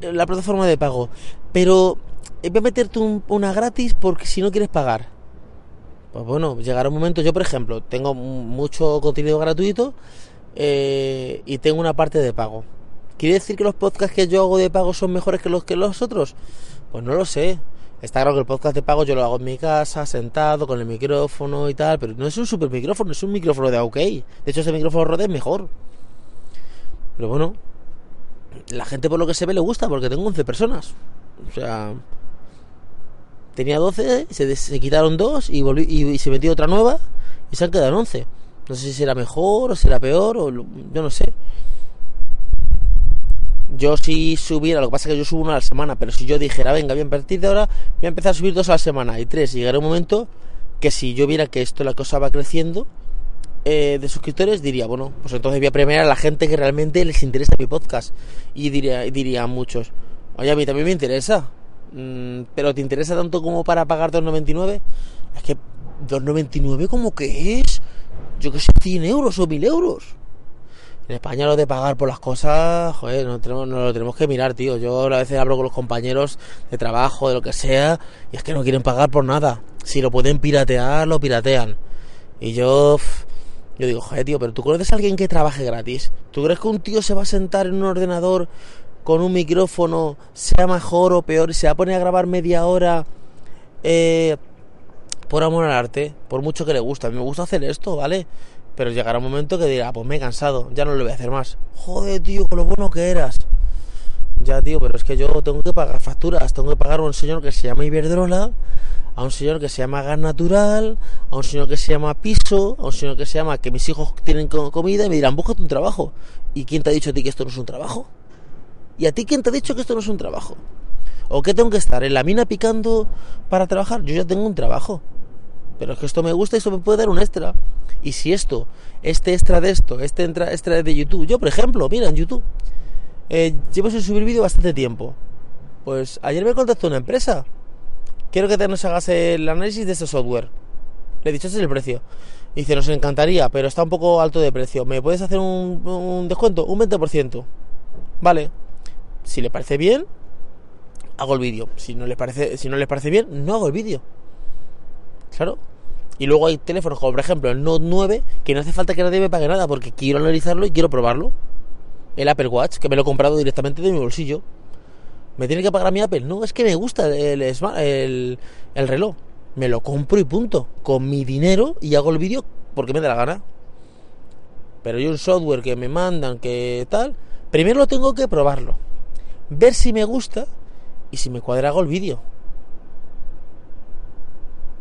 la 0.00 0.26
plataforma 0.26 0.66
de 0.66 0.78
pago, 0.78 1.10
pero 1.52 1.98
voy 2.42 2.58
a 2.58 2.60
meterte 2.60 2.98
un, 2.98 3.22
una 3.28 3.52
gratis 3.52 3.94
porque 3.94 4.26
si 4.26 4.40
no 4.40 4.50
quieres 4.50 4.68
pagar. 4.68 5.08
Pues 6.12 6.24
bueno, 6.24 6.58
llegará 6.58 6.88
un 6.88 6.94
momento. 6.94 7.22
Yo, 7.22 7.32
por 7.32 7.42
ejemplo, 7.42 7.82
tengo 7.82 8.14
mucho 8.14 9.00
contenido 9.00 9.38
gratuito 9.38 9.94
eh, 10.56 11.42
y 11.46 11.58
tengo 11.58 11.80
una 11.80 11.94
parte 11.94 12.18
de 12.18 12.32
pago. 12.32 12.64
¿Quiere 13.16 13.34
decir 13.34 13.56
que 13.56 13.64
los 13.64 13.74
podcasts 13.74 14.14
que 14.14 14.26
yo 14.26 14.42
hago 14.42 14.56
de 14.56 14.70
pago 14.70 14.94
son 14.94 15.12
mejores 15.12 15.42
que 15.42 15.50
los 15.50 15.64
que 15.64 15.76
los 15.76 16.00
otros? 16.02 16.34
Pues 16.90 17.04
no 17.04 17.14
lo 17.14 17.24
sé. 17.24 17.58
Está 18.02 18.20
claro 18.22 18.34
que 18.34 18.40
el 18.40 18.46
podcast 18.46 18.74
de 18.74 18.82
pago 18.82 19.04
yo 19.04 19.14
lo 19.14 19.22
hago 19.22 19.36
en 19.36 19.44
mi 19.44 19.58
casa, 19.58 20.06
sentado, 20.06 20.66
con 20.66 20.80
el 20.80 20.86
micrófono 20.86 21.68
y 21.68 21.74
tal, 21.74 21.98
pero 21.98 22.14
no 22.16 22.26
es 22.26 22.36
un 22.38 22.46
super 22.46 22.70
micrófono, 22.70 23.12
es 23.12 23.22
un 23.22 23.30
micrófono 23.30 23.70
de 23.70 23.78
OK. 23.78 23.96
De 23.96 24.24
hecho, 24.46 24.62
ese 24.62 24.72
micrófono 24.72 25.04
Rode 25.04 25.24
es 25.24 25.28
mejor. 25.30 25.68
Pero 27.16 27.28
bueno, 27.28 27.54
la 28.70 28.86
gente 28.86 29.10
por 29.10 29.18
lo 29.18 29.26
que 29.26 29.34
se 29.34 29.44
ve 29.44 29.52
le 29.52 29.60
gusta, 29.60 29.86
porque 29.88 30.08
tengo 30.08 30.24
11 30.24 30.44
personas. 30.46 30.94
O 31.46 31.52
sea, 31.52 31.92
tenía 33.54 33.78
12, 33.78 34.28
se, 34.30 34.56
se 34.56 34.80
quitaron 34.80 35.18
dos 35.18 35.50
y, 35.50 35.60
volví, 35.60 35.82
y, 35.82 36.16
se 36.16 36.30
metió 36.30 36.52
otra 36.52 36.66
nueva 36.66 36.98
y 37.52 37.56
se 37.56 37.64
han 37.64 37.70
quedado 37.70 37.98
11. 37.98 38.26
No 38.66 38.74
sé 38.74 38.82
si 38.82 38.92
será 38.94 39.14
mejor 39.14 39.72
o 39.72 39.76
será 39.76 40.00
peor, 40.00 40.38
o 40.38 40.50
yo 40.50 41.02
no 41.02 41.10
sé. 41.10 41.34
Yo 43.76 43.96
si 43.96 44.36
subiera, 44.36 44.80
lo 44.80 44.88
que 44.88 44.92
pasa 44.92 45.08
es 45.08 45.14
que 45.14 45.18
yo 45.18 45.24
subo 45.24 45.42
una 45.42 45.52
a 45.52 45.56
la 45.56 45.60
semana, 45.60 45.96
pero 45.96 46.10
si 46.10 46.26
yo 46.26 46.38
dijera, 46.38 46.72
venga, 46.72 46.94
bien, 46.94 47.06
a 47.06 47.10
partir 47.10 47.40
de 47.40 47.46
ahora 47.46 47.68
voy 47.98 48.06
a 48.06 48.08
empezar 48.08 48.30
a 48.30 48.34
subir 48.34 48.52
dos 48.52 48.68
a 48.68 48.72
la 48.72 48.78
semana 48.78 49.20
y 49.20 49.26
tres, 49.26 49.52
llegará 49.52 49.78
un 49.78 49.84
momento 49.84 50.28
que 50.80 50.90
si 50.90 51.14
yo 51.14 51.26
viera 51.26 51.46
que 51.46 51.62
esto 51.62 51.84
la 51.84 51.94
cosa 51.94 52.18
va 52.18 52.30
creciendo 52.30 52.86
eh, 53.64 53.98
de 54.00 54.08
suscriptores, 54.08 54.62
diría, 54.62 54.86
bueno, 54.86 55.12
pues 55.20 55.34
entonces 55.34 55.60
voy 55.60 55.66
a 55.66 55.70
premiar 55.70 56.00
a 56.00 56.06
la 56.06 56.16
gente 56.16 56.48
que 56.48 56.56
realmente 56.56 57.04
les 57.04 57.22
interesa 57.22 57.54
mi 57.58 57.66
podcast. 57.66 58.14
Y 58.54 58.70
diría, 58.70 59.02
diría 59.02 59.42
a 59.42 59.46
muchos, 59.46 59.92
oye, 60.36 60.50
a 60.50 60.56
mí 60.56 60.64
también 60.64 60.86
me 60.86 60.92
interesa, 60.92 61.50
mm, 61.92 62.42
pero 62.54 62.74
¿te 62.74 62.80
interesa 62.80 63.14
tanto 63.14 63.42
como 63.42 63.62
para 63.62 63.84
pagar 63.84 64.10
2,99? 64.10 64.80
Es 65.36 65.42
que 65.42 65.56
2,99 66.08 66.88
como 66.88 67.14
que 67.14 67.60
es, 67.60 67.82
yo 68.40 68.50
que 68.50 68.58
sé, 68.58 68.72
100 68.80 69.04
euros 69.04 69.38
o 69.38 69.46
1000 69.46 69.64
euros. 69.64 70.16
En 71.10 71.14
España 71.14 71.44
lo 71.44 71.56
de 71.56 71.66
pagar 71.66 71.96
por 71.96 72.08
las 72.08 72.20
cosas, 72.20 72.94
joder, 72.94 73.26
no, 73.26 73.40
tenemos, 73.40 73.66
no 73.66 73.86
lo 73.86 73.92
tenemos 73.92 74.14
que 74.14 74.28
mirar, 74.28 74.54
tío. 74.54 74.76
Yo 74.76 75.06
a 75.06 75.08
veces 75.08 75.40
hablo 75.40 75.56
con 75.56 75.64
los 75.64 75.72
compañeros 75.72 76.38
de 76.70 76.78
trabajo, 76.78 77.28
de 77.28 77.34
lo 77.34 77.42
que 77.42 77.52
sea, 77.52 77.98
y 78.30 78.36
es 78.36 78.44
que 78.44 78.54
no 78.54 78.62
quieren 78.62 78.84
pagar 78.84 79.10
por 79.10 79.24
nada. 79.24 79.60
Si 79.82 80.00
lo 80.00 80.12
pueden 80.12 80.38
piratear, 80.38 81.08
lo 81.08 81.18
piratean. 81.18 81.76
Y 82.38 82.52
yo, 82.52 82.98
yo 83.76 83.86
digo, 83.88 84.00
joder, 84.00 84.24
tío, 84.24 84.38
pero 84.38 84.52
¿tú 84.52 84.62
conoces 84.62 84.92
a 84.92 84.94
alguien 84.94 85.16
que 85.16 85.26
trabaje 85.26 85.64
gratis? 85.64 86.12
¿Tú 86.30 86.44
crees 86.44 86.60
que 86.60 86.68
un 86.68 86.78
tío 86.78 87.02
se 87.02 87.12
va 87.12 87.22
a 87.22 87.26
sentar 87.26 87.66
en 87.66 87.74
un 87.74 87.86
ordenador 87.86 88.46
con 89.02 89.20
un 89.20 89.32
micrófono, 89.32 90.16
sea 90.32 90.68
mejor 90.68 91.12
o 91.12 91.22
peor, 91.22 91.50
y 91.50 91.54
se 91.54 91.66
va 91.66 91.72
a 91.72 91.76
poner 91.76 91.96
a 91.96 91.98
grabar 91.98 92.28
media 92.28 92.66
hora 92.66 93.04
eh, 93.82 94.36
por 95.26 95.42
amor 95.42 95.64
al 95.64 95.72
arte? 95.72 96.14
Por 96.28 96.40
mucho 96.40 96.64
que 96.64 96.72
le 96.72 96.78
gusta. 96.78 97.08
A 97.08 97.10
mí 97.10 97.16
me 97.16 97.24
gusta 97.24 97.42
hacer 97.42 97.64
esto, 97.64 97.96
¿vale? 97.96 98.28
Pero 98.80 98.92
llegará 98.92 99.18
un 99.18 99.24
momento 99.24 99.58
que 99.58 99.66
dirá, 99.66 99.92
pues 99.92 100.06
me 100.06 100.16
he 100.16 100.18
cansado, 100.18 100.70
ya 100.72 100.86
no 100.86 100.94
lo 100.94 101.02
voy 101.02 101.12
a 101.12 101.14
hacer 101.14 101.30
más. 101.30 101.58
Joder, 101.74 102.22
tío, 102.22 102.46
con 102.46 102.56
lo 102.56 102.64
bueno 102.64 102.88
que 102.88 103.10
eras. 103.10 103.36
Ya, 104.42 104.62
tío, 104.62 104.80
pero 104.80 104.96
es 104.96 105.04
que 105.04 105.18
yo 105.18 105.28
tengo 105.42 105.62
que 105.62 105.74
pagar 105.74 106.00
facturas, 106.00 106.54
tengo 106.54 106.70
que 106.70 106.76
pagar 106.76 107.00
a 107.00 107.02
un 107.02 107.12
señor 107.12 107.42
que 107.42 107.52
se 107.52 107.68
llama 107.68 107.84
Iberdrola, 107.84 108.52
a 109.14 109.22
un 109.22 109.30
señor 109.30 109.60
que 109.60 109.68
se 109.68 109.82
llama 109.82 110.00
Gas 110.00 110.18
Natural, 110.18 110.96
a 111.30 111.36
un 111.36 111.42
señor 111.42 111.68
que 111.68 111.76
se 111.76 111.92
llama 111.92 112.14
Piso, 112.14 112.74
a 112.78 112.86
un 112.86 112.92
señor 112.92 113.18
que 113.18 113.26
se 113.26 113.34
llama 113.34 113.58
que 113.58 113.70
mis 113.70 113.86
hijos 113.90 114.14
tienen 114.24 114.48
comida 114.48 115.04
y 115.04 115.10
me 115.10 115.16
dirán, 115.16 115.36
búscate 115.36 115.60
un 115.60 115.68
trabajo. 115.68 116.14
¿Y 116.54 116.64
quién 116.64 116.82
te 116.82 116.88
ha 116.88 116.92
dicho 116.94 117.10
a 117.10 117.12
ti 117.12 117.22
que 117.22 117.28
esto 117.28 117.44
no 117.44 117.50
es 117.50 117.58
un 117.58 117.66
trabajo? 117.66 118.06
¿Y 118.96 119.04
a 119.04 119.12
ti 119.12 119.26
quién 119.26 119.42
te 119.42 119.50
ha 119.50 119.52
dicho 119.52 119.74
que 119.74 119.82
esto 119.82 119.92
no 119.92 120.00
es 120.00 120.08
un 120.08 120.16
trabajo? 120.16 120.56
¿O 121.28 121.42
qué 121.42 121.52
tengo 121.52 121.68
que 121.68 121.76
estar 121.76 122.02
en 122.02 122.14
la 122.14 122.24
mina 122.24 122.46
picando 122.46 123.08
para 123.50 123.66
trabajar? 123.66 124.00
Yo 124.04 124.14
ya 124.14 124.24
tengo 124.24 124.46
un 124.46 124.54
trabajo. 124.54 125.02
Pero 125.80 125.94
es 125.94 125.98
que 125.98 126.04
esto 126.04 126.22
me 126.22 126.34
gusta 126.34 126.56
y 126.56 126.58
esto 126.58 126.70
me 126.70 126.78
puede 126.78 126.98
dar 126.98 127.08
un 127.08 127.18
extra. 127.18 127.54
Y 128.02 128.12
si 128.12 128.34
esto, 128.34 128.68
este 129.02 129.32
extra 129.32 129.62
de 129.62 129.70
esto, 129.70 129.98
este 129.98 130.24
extra 130.24 130.82
de 130.82 130.94
YouTube, 130.94 131.26
yo 131.26 131.38
por 131.38 131.48
ejemplo, 131.48 131.88
mira 131.88 132.06
en 132.06 132.14
YouTube, 132.14 132.42
eh, 133.30 133.54
llevo 133.72 133.88
sin 133.90 134.02
subir 134.02 134.24
vídeo 134.24 134.42
bastante 134.42 134.74
tiempo. 134.74 135.14
Pues 135.86 136.20
ayer 136.22 136.44
me 136.44 136.52
contactó 136.52 136.88
una 136.88 136.98
empresa. 136.98 137.46
Quiero 138.30 138.46
que 138.46 138.58
te 138.58 138.68
nos 138.68 138.84
hagas 138.84 139.08
el 139.08 139.48
análisis 139.48 139.86
de 139.86 139.92
este 139.92 140.06
software. 140.06 140.50
Le 141.24 141.30
he 141.30 141.32
dicho, 141.32 141.48
ese 141.48 141.56
es 141.56 141.62
el 141.62 141.68
precio. 141.70 142.02
dice, 142.54 142.76
nos 142.76 142.88
encantaría, 142.88 143.48
pero 143.48 143.66
está 143.66 143.82
un 143.82 143.88
poco 143.88 144.20
alto 144.20 144.38
de 144.38 144.52
precio. 144.52 144.84
¿Me 144.84 145.00
puedes 145.00 145.22
hacer 145.22 145.38
un, 145.38 145.80
un 145.86 146.28
descuento? 146.28 146.66
Un 146.66 146.78
20%. 146.78 147.42
Vale. 148.20 148.50
Si 149.24 149.40
le 149.40 149.48
parece 149.48 149.78
bien, 149.78 150.04
hago 151.16 151.32
el 151.32 151.40
vídeo. 151.40 151.70
Si 151.76 151.94
no 151.94 152.06
le 152.06 152.18
parece, 152.18 152.58
si 152.58 152.68
no 152.68 152.76
parece 152.86 153.08
bien, 153.08 153.46
no 153.46 153.54
hago 153.54 153.66
el 153.66 153.72
vídeo. 153.72 154.02
Claro. 155.34 155.69
Y 156.20 156.26
luego 156.26 156.46
hay 156.46 156.58
teléfonos 156.58 156.98
como 156.98 157.12
por 157.12 157.20
ejemplo 157.20 157.50
el 157.50 157.62
Note 157.62 157.82
9 157.88 158.22
que 158.44 158.52
no 158.52 158.60
hace 158.60 158.72
falta 158.72 158.94
que 158.94 159.02
nadie 159.02 159.20
me 159.20 159.30
pague 159.30 159.48
nada 159.48 159.66
porque 159.66 159.90
quiero 159.90 160.18
analizarlo 160.18 160.66
y 160.66 160.70
quiero 160.70 160.90
probarlo. 160.90 161.32
El 162.14 162.28
Apple 162.28 162.48
Watch, 162.48 162.76
que 162.76 162.90
me 162.90 162.96
lo 162.96 163.02
he 163.02 163.04
comprado 163.06 163.38
directamente 163.38 163.80
de 163.80 163.90
mi 163.90 163.98
bolsillo. 163.98 164.42
¿Me 165.38 165.48
tiene 165.48 165.62
que 165.62 165.72
pagar 165.72 165.90
mi 165.94 166.02
Apple? 166.02 166.20
No, 166.20 166.44
es 166.44 166.52
que 166.52 166.62
me 166.62 166.74
gusta 166.74 167.06
el, 167.06 167.40
el, 167.40 168.38
el 168.74 168.88
reloj. 168.88 169.16
Me 169.56 169.68
lo 169.70 169.80
compro 169.80 170.18
y 170.20 170.24
punto. 170.24 170.66
Con 170.82 171.08
mi 171.08 171.24
dinero 171.24 171.76
y 171.80 171.94
hago 171.94 172.10
el 172.10 172.18
vídeo 172.18 172.44
porque 172.74 172.92
me 172.92 173.00
da 173.00 173.08
la 173.08 173.14
gana. 173.14 173.42
Pero 174.82 174.98
hay 174.98 175.06
un 175.06 175.16
software 175.16 175.62
que 175.62 175.74
me 175.74 175.88
mandan 175.88 176.38
que 176.38 176.86
tal. 176.90 177.16
Primero 177.50 177.78
lo 177.78 177.86
tengo 177.86 178.12
que 178.14 178.28
probarlo. 178.28 178.76
Ver 179.48 179.72
si 179.72 179.94
me 179.94 180.04
gusta 180.04 180.46
y 181.10 181.16
si 181.16 181.30
me 181.30 181.40
cuadra 181.40 181.70
hago 181.70 181.80
el 181.80 181.86
vídeo. 181.86 182.20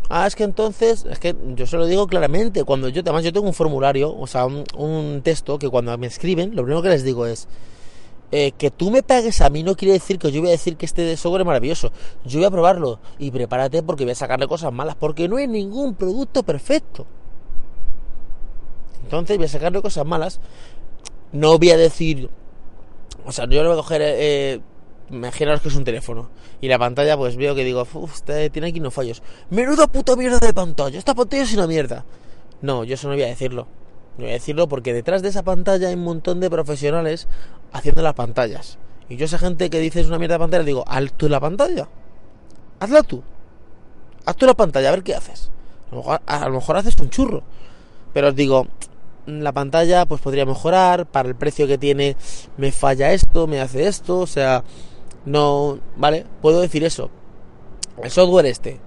Ah, 0.10 0.26
es 0.26 0.36
que 0.36 0.44
entonces, 0.44 1.06
es 1.06 1.20
que 1.20 1.36
yo 1.56 1.68
se 1.68 1.78
lo 1.78 1.86
digo 1.86 2.08
claramente, 2.08 2.64
cuando 2.64 2.90
yo, 2.90 3.02
además 3.02 3.24
yo 3.24 3.32
tengo 3.32 3.46
un 3.46 3.54
formulario, 3.54 4.12
o 4.18 4.26
sea, 4.26 4.48
un, 4.48 5.22
texto 5.24 5.60
que 5.60 5.70
cuando 5.70 5.96
me 6.00 6.08
escriben, 6.08 6.56
lo 6.56 6.64
primero 6.64 6.82
que 6.82 6.90
les 6.90 7.04
digo 7.04 7.28
es, 7.28 7.48
eh, 8.32 8.52
que 8.54 8.72
tú 8.72 8.90
me 8.90 9.04
pagues 9.04 9.42
a 9.42 9.50
mí 9.50 9.62
no 9.62 9.76
quiere 9.76 9.94
decir 9.94 10.18
que 10.18 10.32
yo 10.32 10.42
voy 10.42 10.50
a 10.50 10.54
decir 10.54 10.78
que 10.78 10.86
este 10.88 11.16
software 11.16 11.42
es 11.42 11.48
maravilloso. 11.48 11.92
Yo 12.26 12.40
voy 12.40 12.48
a 12.48 12.52
probarlo 12.52 13.00
y 13.20 13.30
prepárate 13.30 13.84
porque 13.84 14.04
voy 14.04 14.12
a 14.12 14.16
sacarle 14.16 14.48
cosas 14.48 14.74
malas, 14.74 14.96
porque 14.96 15.28
no 15.28 15.38
hay 15.38 15.48
ningún 15.48 15.94
producto 15.94 16.42
perfecto. 16.42 17.06
Entonces 19.04 19.38
voy 19.38 19.46
a 19.46 19.50
sacarle 19.50 19.82
cosas 19.82 20.06
malas. 20.06 20.40
No 21.32 21.58
voy 21.60 21.70
a 21.70 21.78
decir, 21.78 22.30
o 23.26 23.32
sea, 23.32 23.46
yo 23.48 23.62
no 23.62 23.70
voy 23.70 23.78
a 23.78 23.82
coger 23.82 24.02
eh, 24.04 24.62
imaginaros 25.10 25.62
que 25.62 25.70
es 25.70 25.76
un 25.76 25.84
teléfono. 25.84 26.30
Y 26.62 26.68
la 26.68 26.80
pantalla, 26.80 27.18
pues 27.18 27.36
veo 27.36 27.56
que 27.56 27.64
digo, 27.64 27.88
uff, 27.94 28.22
tiene 28.24 28.68
aquí 28.68 28.80
unos 28.80 28.94
fallos. 28.94 29.22
Menuda 29.50 29.88
puta 29.88 30.16
mierda 30.16 30.40
de 30.40 30.54
pantalla. 30.54 30.98
Esta 30.98 31.16
pantalla 31.16 31.44
es 31.44 31.54
una 31.54 31.68
mierda. 31.68 32.06
No, 32.62 32.84
yo 32.84 32.96
eso 32.96 33.08
no 33.08 33.14
voy 33.14 33.24
a 33.24 33.28
decirlo. 33.28 33.68
No 34.18 34.24
voy 34.24 34.32
a 34.32 34.34
decirlo 34.34 34.68
porque 34.68 34.94
detrás 34.94 35.22
de 35.22 35.30
esa 35.30 35.44
pantalla 35.44 35.88
hay 35.88 35.96
un 35.96 36.04
montón 36.04 36.40
de 36.40 36.50
profesionales 36.50 37.28
haciendo 37.72 38.02
las 38.02 38.14
pantallas. 38.14 38.78
Y 39.08 39.16
yo 39.16 39.26
esa 39.26 39.40
gente 39.40 39.70
que 39.70 39.80
dice 39.80 40.02
es 40.02 40.08
una 40.08 40.20
mierda 40.20 40.36
de 40.36 40.40
pantalla, 40.40 40.64
digo, 40.64 40.84
haz 40.88 41.12
tú 41.14 41.30
la 41.30 41.40
pantalla. 41.40 41.88
Hazla 42.80 43.04
tú. 43.04 43.24
Haz 44.26 44.36
tú 44.36 44.46
la 44.46 44.54
pantalla, 44.54 44.90
a 44.90 44.92
ver 44.92 45.04
qué 45.04 45.16
haces. 45.16 45.50
A 45.92 45.96
lo 45.96 45.98
mejor, 45.98 46.22
a 46.26 46.46
lo 46.48 46.56
mejor 46.56 46.78
haces 46.78 46.98
un 47.00 47.10
churro. 47.10 47.44
Pero 48.14 48.30
os 48.30 48.36
digo, 48.36 48.68
la 49.26 49.52
pantalla 49.52 50.06
pues 50.06 50.22
podría 50.22 50.46
mejorar, 50.46 51.06
para 51.06 51.30
el 51.30 51.36
precio 51.36 51.68
que 51.68 51.78
tiene 51.78 52.16
me 52.58 52.72
falla 52.72 53.14
esto, 53.14 53.48
me 53.48 53.62
hace 53.62 53.88
esto, 53.88 54.20
o 54.20 54.28
sea, 54.28 54.64
no, 55.26 55.80
¿vale? 55.98 56.26
Puedo 56.42 56.62
decir 56.62 56.84
eso. 56.84 57.10
El 58.02 58.12
software 58.12 58.46
este, 58.46 58.80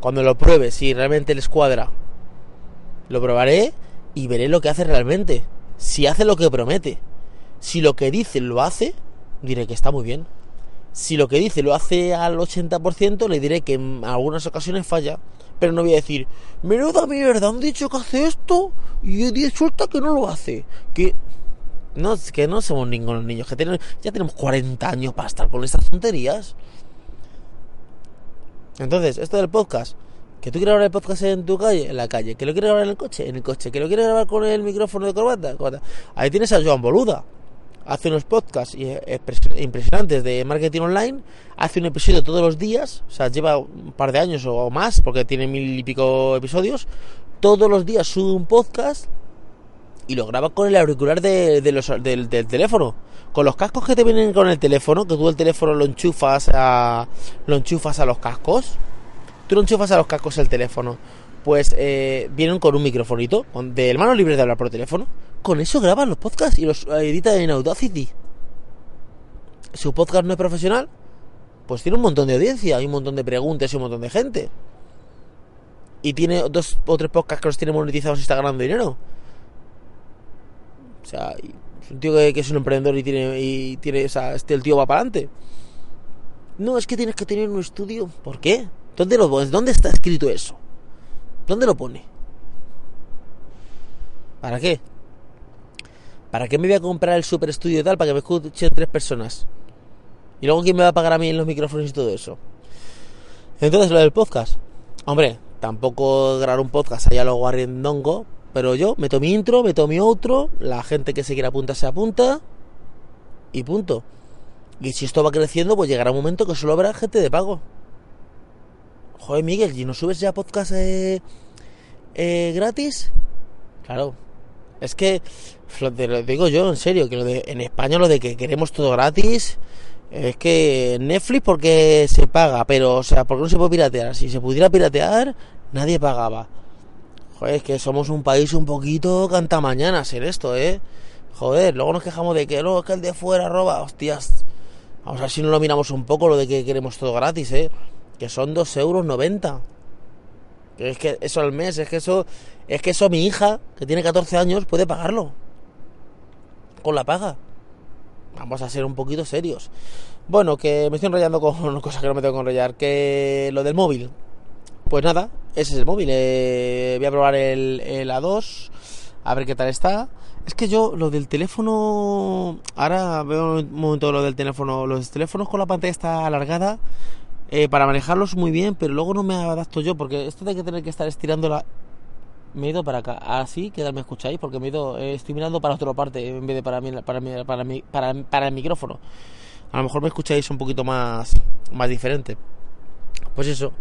cuando 0.00 0.22
lo 0.22 0.36
pruebe, 0.36 0.70
si 0.70 0.92
realmente 0.94 1.34
les 1.34 1.48
cuadra, 1.48 1.90
lo 3.08 3.20
probaré 3.20 3.72
y 4.14 4.26
veré 4.26 4.48
lo 4.48 4.60
que 4.60 4.68
hace 4.68 4.84
realmente. 4.84 5.44
Si 5.76 6.06
hace 6.06 6.24
lo 6.24 6.36
que 6.36 6.50
promete. 6.50 6.98
Si 7.60 7.80
lo 7.80 7.94
que 7.96 8.10
dice 8.10 8.40
lo 8.40 8.62
hace, 8.62 8.94
diré 9.42 9.66
que 9.66 9.74
está 9.74 9.90
muy 9.90 10.04
bien. 10.04 10.26
Si 10.92 11.16
lo 11.16 11.28
que 11.28 11.38
dice 11.38 11.62
lo 11.62 11.74
hace 11.74 12.14
al 12.14 12.38
80%, 12.38 13.28
le 13.28 13.40
diré 13.40 13.60
que 13.60 13.74
en 13.74 14.02
algunas 14.04 14.46
ocasiones 14.46 14.86
falla. 14.86 15.18
Pero 15.58 15.72
no 15.72 15.82
voy 15.82 15.92
a 15.92 15.96
decir, 15.96 16.26
menuda 16.62 17.06
mierda, 17.06 17.48
han 17.48 17.60
dicho 17.60 17.88
que 17.88 17.96
hace 17.96 18.26
esto 18.26 18.72
y 19.02 19.30
resulta 19.30 19.86
que 19.86 20.00
no 20.00 20.14
lo 20.14 20.28
hace. 20.28 20.64
Que 20.94 21.14
no, 21.96 22.16
que 22.32 22.46
no 22.46 22.62
somos 22.62 22.88
ningunos 22.88 23.24
niños, 23.24 23.48
que 23.48 23.56
tenemos, 23.56 23.80
ya 24.02 24.12
tenemos 24.12 24.34
40 24.34 24.88
años 24.88 25.14
para 25.14 25.28
estar 25.28 25.48
con 25.48 25.64
estas 25.64 25.88
tonterías. 25.88 26.54
Entonces, 28.78 29.18
esto 29.18 29.38
del 29.38 29.48
podcast, 29.48 29.96
que 30.40 30.50
tú 30.50 30.58
quieres 30.58 30.72
grabar 30.72 30.84
el 30.84 30.90
podcast 30.90 31.22
en 31.22 31.46
tu 31.46 31.56
calle, 31.58 31.88
en 31.88 31.96
la 31.96 32.08
calle, 32.08 32.34
que 32.34 32.44
lo 32.44 32.52
quieres 32.52 32.68
grabar 32.68 32.84
en 32.84 32.90
el 32.90 32.96
coche, 32.96 33.28
en 33.28 33.36
el 33.36 33.42
coche, 33.42 33.70
que 33.70 33.80
lo 33.80 33.88
quieres 33.88 34.06
grabar 34.06 34.26
con 34.26 34.44
el 34.44 34.62
micrófono 34.62 35.06
de 35.06 35.14
corbata, 35.14 35.56
ahí 36.14 36.30
tienes 36.30 36.52
a 36.52 36.62
Joan 36.62 36.82
Boluda. 36.82 37.24
Hace 37.86 38.08
unos 38.08 38.24
podcasts 38.24 38.76
impresionantes 39.56 40.24
de 40.24 40.44
marketing 40.44 40.80
online, 40.80 41.20
hace 41.56 41.78
un 41.78 41.86
episodio 41.86 42.22
todos 42.22 42.40
los 42.42 42.58
días, 42.58 43.04
o 43.06 43.10
sea, 43.12 43.28
lleva 43.28 43.58
un 43.58 43.92
par 43.96 44.10
de 44.10 44.18
años 44.18 44.44
o 44.44 44.70
más, 44.70 45.00
porque 45.00 45.24
tiene 45.24 45.46
mil 45.46 45.78
y 45.78 45.84
pico 45.84 46.34
episodios, 46.34 46.88
todos 47.38 47.70
los 47.70 47.86
días 47.86 48.08
sube 48.08 48.32
un 48.32 48.44
podcast 48.44 49.06
y 50.08 50.14
lo 50.14 50.26
grabas 50.26 50.52
con 50.52 50.68
el 50.68 50.76
auricular 50.76 51.20
de, 51.20 51.60
los, 51.72 51.92
del, 52.02 52.28
teléfono. 52.28 52.94
Con 53.32 53.44
los 53.44 53.56
cascos 53.56 53.84
que 53.84 53.96
te 53.96 54.04
vienen 54.04 54.32
con 54.32 54.48
el 54.48 54.58
teléfono, 54.58 55.04
que 55.04 55.16
tú 55.16 55.28
el 55.28 55.36
teléfono 55.36 55.74
lo 55.74 55.84
enchufas 55.84 56.50
a, 56.52 57.08
lo 57.46 57.56
enchufas 57.56 57.98
a 58.00 58.06
los 58.06 58.18
cascos. 58.18 58.78
Tú 59.48 59.56
lo 59.56 59.60
enchufas 59.60 59.90
a 59.90 59.96
los 59.96 60.06
cascos 60.06 60.38
el 60.38 60.48
teléfono. 60.48 60.96
Pues 61.44 61.74
eh, 61.76 62.30
vienen 62.34 62.58
con 62.58 62.74
un 62.74 62.82
microfonito, 62.82 63.46
de 63.54 63.94
manos 63.98 64.16
libres 64.16 64.36
de 64.36 64.42
hablar 64.42 64.56
por 64.56 64.70
teléfono. 64.70 65.06
Con 65.42 65.60
eso 65.60 65.80
graban 65.80 66.08
los 66.08 66.18
podcasts 66.18 66.58
y 66.58 66.64
los 66.64 66.86
editan 66.86 67.40
en 67.40 67.50
Audacity. 67.50 68.08
Si 69.72 69.88
un 69.88 69.94
podcast 69.94 70.24
no 70.24 70.32
es 70.32 70.36
profesional, 70.36 70.88
pues 71.66 71.82
tiene 71.82 71.96
un 71.96 72.02
montón 72.02 72.28
de 72.28 72.34
audiencia, 72.34 72.76
hay 72.76 72.86
un 72.86 72.92
montón 72.92 73.16
de 73.16 73.24
preguntas 73.24 73.72
y 73.72 73.76
un 73.76 73.82
montón 73.82 74.00
de 74.00 74.10
gente. 74.10 74.48
Y 76.02 76.14
tiene 76.14 76.42
dos 76.48 76.78
o 76.86 76.96
tres 76.96 77.10
podcasts 77.10 77.42
que 77.42 77.48
los 77.48 77.58
tiene 77.58 77.72
monetizados 77.72 78.18
y 78.18 78.22
está 78.22 78.36
ganando 78.36 78.62
dinero. 78.62 78.96
O 81.06 81.08
sea, 81.08 81.36
es 81.80 81.90
un 81.92 82.00
tío 82.00 82.12
que, 82.14 82.32
es 82.34 82.50
un 82.50 82.56
emprendedor 82.56 82.98
y 82.98 83.04
tiene, 83.04 83.40
y 83.40 83.76
tiene, 83.76 84.04
o 84.04 84.08
sea, 84.08 84.34
este 84.34 84.54
el 84.54 84.62
tío 84.64 84.76
va 84.76 84.86
para 84.86 85.02
adelante. 85.02 85.28
No, 86.58 86.76
es 86.78 86.86
que 86.86 86.96
tienes 86.96 87.14
que 87.14 87.24
tener 87.24 87.48
un 87.48 87.60
estudio. 87.60 88.10
¿Por 88.24 88.40
qué? 88.40 88.68
¿Dónde 88.96 89.16
lo 89.16 89.30
pones? 89.30 89.52
¿Dónde 89.52 89.70
está 89.70 89.90
escrito 89.90 90.28
eso? 90.28 90.56
¿Dónde 91.46 91.64
lo 91.64 91.76
pone? 91.76 92.04
¿Para 94.40 94.58
qué? 94.58 94.80
¿Para 96.32 96.48
qué 96.48 96.58
me 96.58 96.66
voy 96.66 96.74
a 96.76 96.80
comprar 96.80 97.16
el 97.16 97.22
super 97.22 97.50
estudio 97.50 97.78
y 97.78 97.84
tal 97.84 97.96
para 97.96 98.08
que 98.08 98.14
me 98.14 98.18
escuchen 98.18 98.70
tres 98.74 98.88
personas? 98.88 99.46
Y 100.40 100.46
luego 100.46 100.62
quién 100.62 100.74
me 100.74 100.82
va 100.82 100.88
a 100.88 100.92
pagar 100.92 101.12
a 101.12 101.18
mí 101.18 101.28
en 101.28 101.36
los 101.36 101.46
micrófonos 101.46 101.88
y 101.88 101.92
todo 101.92 102.10
eso. 102.10 102.36
Entonces 103.60 103.92
lo 103.92 104.00
del 104.00 104.10
podcast. 104.10 104.58
Hombre, 105.04 105.38
tampoco 105.60 106.40
grabar 106.40 106.58
un 106.58 106.68
podcast 106.68 107.12
allá 107.12 107.22
lo 107.22 107.36
guarriendongo, 107.36 108.26
pero 108.56 108.74
yo 108.74 108.94
meto 108.96 109.20
mi 109.20 109.34
intro, 109.34 109.62
meto 109.62 109.86
mi 109.86 110.00
otro, 110.00 110.48
la 110.60 110.82
gente 110.82 111.12
que 111.12 111.22
se 111.22 111.34
quiera 111.34 111.48
apuntar 111.48 111.76
se 111.76 111.86
apunta 111.86 112.40
y 113.52 113.64
punto. 113.64 114.02
Y 114.80 114.92
si 114.92 115.04
esto 115.04 115.22
va 115.22 115.30
creciendo, 115.30 115.76
pues 115.76 115.90
llegará 115.90 116.10
un 116.10 116.16
momento 116.16 116.46
que 116.46 116.54
solo 116.54 116.72
habrá 116.72 116.94
gente 116.94 117.20
de 117.20 117.30
pago. 117.30 117.60
Joder, 119.18 119.44
Miguel, 119.44 119.78
¿y 119.78 119.84
no 119.84 119.92
subes 119.92 120.20
ya 120.20 120.32
podcast 120.32 120.72
eh, 120.72 121.20
eh, 122.14 122.52
gratis? 122.56 123.12
Claro, 123.84 124.14
Es 124.80 124.94
que, 124.94 125.20
te 125.94 126.08
lo 126.08 126.22
digo 126.22 126.48
yo 126.48 126.70
en 126.70 126.76
serio, 126.76 127.10
que 127.10 127.16
lo 127.18 127.24
de, 127.24 127.44
en 127.48 127.60
España 127.60 127.98
lo 127.98 128.08
de 128.08 128.18
que 128.18 128.38
queremos 128.38 128.72
todo 128.72 128.90
gratis, 128.92 129.58
es 130.10 130.34
que 130.38 130.96
Netflix 130.98 131.42
porque 131.42 132.06
se 132.08 132.26
paga, 132.26 132.64
pero, 132.64 132.94
o 132.94 133.02
sea, 133.02 133.24
porque 133.24 133.42
no 133.42 133.48
se 133.50 133.58
puede 133.58 133.68
piratear. 133.68 134.14
Si 134.14 134.30
se 134.30 134.40
pudiera 134.40 134.70
piratear, 134.70 135.36
nadie 135.74 136.00
pagaba. 136.00 136.48
Joder, 137.38 137.54
es 137.56 137.62
que 137.62 137.78
somos 137.78 138.08
un 138.08 138.22
país 138.22 138.54
un 138.54 138.64
poquito 138.64 139.28
canta 139.28 139.60
mañana 139.60 140.04
ser 140.04 140.22
esto, 140.24 140.56
¿eh? 140.56 140.80
Joder, 141.34 141.76
luego 141.76 141.92
nos 141.92 142.02
quejamos 142.02 142.34
de 142.34 142.46
que 142.46 142.62
luego 142.62 142.78
es 142.80 142.86
que 142.86 142.94
el 142.94 143.02
de 143.02 143.12
fuera 143.12 143.48
roba, 143.48 143.82
hostias. 143.82 144.44
Vamos 145.04 145.20
a 145.20 145.24
ver 145.24 145.30
si 145.30 145.42
no 145.42 145.50
lo 145.50 145.60
miramos 145.60 145.90
un 145.90 146.04
poco 146.04 146.28
lo 146.28 146.36
de 146.36 146.48
que 146.48 146.64
queremos 146.64 146.96
todo 146.96 147.12
gratis, 147.12 147.52
¿eh? 147.52 147.70
Que 148.18 148.30
son 148.30 148.54
2,90 148.54 148.80
euros. 148.80 149.60
Es 150.78 150.98
que 150.98 151.18
eso 151.20 151.40
al 151.40 151.52
mes, 151.52 151.76
es 151.78 151.88
que 151.88 151.96
eso, 151.96 152.26
es 152.68 152.80
que 152.80 152.90
eso 152.90 153.10
mi 153.10 153.26
hija, 153.26 153.60
que 153.78 153.86
tiene 153.86 154.02
14 154.02 154.38
años, 154.38 154.64
puede 154.64 154.86
pagarlo. 154.86 155.32
Con 156.82 156.94
la 156.94 157.04
paga. 157.04 157.36
Vamos 158.38 158.62
a 158.62 158.70
ser 158.70 158.84
un 158.84 158.94
poquito 158.94 159.24
serios. 159.24 159.70
Bueno, 160.28 160.56
que 160.56 160.88
me 160.90 160.96
estoy 160.96 161.08
enrollando 161.08 161.40
con 161.40 161.80
cosas 161.82 162.00
que 162.00 162.08
no 162.08 162.14
me 162.14 162.22
tengo 162.22 162.34
que 162.34 162.40
enrollar. 162.40 162.74
Que 162.74 163.50
lo 163.52 163.62
del 163.62 163.74
móvil. 163.74 164.10
Pues 164.88 165.04
nada, 165.04 165.30
ese 165.56 165.72
es 165.72 165.78
el 165.78 165.86
móvil. 165.86 166.08
Eh, 166.10 166.94
voy 166.98 167.06
a 167.06 167.10
probar 167.10 167.34
el, 167.34 167.80
el 167.80 168.10
A2. 168.10 168.70
A 169.24 169.34
ver 169.34 169.46
qué 169.46 169.54
tal 169.56 169.68
está. 169.68 170.08
Es 170.46 170.54
que 170.54 170.68
yo, 170.68 170.94
lo 170.96 171.10
del 171.10 171.26
teléfono. 171.28 172.58
Ahora 172.76 173.22
veo 173.24 173.54
un 173.60 173.72
momento 173.72 174.12
lo 174.12 174.22
del 174.22 174.36
teléfono. 174.36 174.86
Los 174.86 175.10
teléfonos 175.10 175.48
con 175.48 175.58
la 175.58 175.66
pantalla 175.66 175.90
está 175.90 176.26
alargada. 176.26 176.78
eh, 177.50 177.68
para 177.68 177.86
manejarlos 177.86 178.36
muy 178.36 178.50
bien, 178.50 178.74
pero 178.74 178.92
luego 178.94 179.14
no 179.14 179.22
me 179.22 179.34
adapto 179.34 179.80
yo. 179.80 179.94
Porque 179.96 180.26
esto 180.26 180.44
de 180.44 180.54
que 180.54 180.62
tener 180.62 180.82
que 180.84 180.90
estar 180.90 181.08
estirando 181.08 181.48
la. 181.48 181.64
Me 182.54 182.68
he 182.68 182.70
ido 182.70 182.84
para 182.84 182.98
acá. 182.98 183.14
Así, 183.20 183.70
que 183.70 183.90
me 183.92 184.00
escucháis, 184.00 184.38
porque 184.38 184.58
me 184.60 184.66
he 184.66 184.70
ido. 184.70 184.98
eh, 184.98 185.14
estoy 185.14 185.34
mirando 185.34 185.60
para 185.60 185.74
otra 185.74 185.92
parte 185.92 186.26
en 186.28 186.46
vez 186.46 186.56
de 186.56 186.62
para 186.62 186.80
mí, 186.80 186.92
para, 187.04 187.20
mí- 187.20 187.44
para, 187.44 187.64
mí- 187.64 187.84
para, 187.90 188.14
para 188.14 188.48
el 188.48 188.54
micrófono. 188.54 188.98
A 189.72 189.78
lo 189.78 189.82
mejor 189.82 190.00
me 190.00 190.08
escucháis 190.08 190.48
un 190.50 190.56
poquito 190.58 190.84
más, 190.84 191.34
más 191.72 191.88
diferente. 191.88 192.36
Pues 193.34 193.48
eso, 193.48 193.72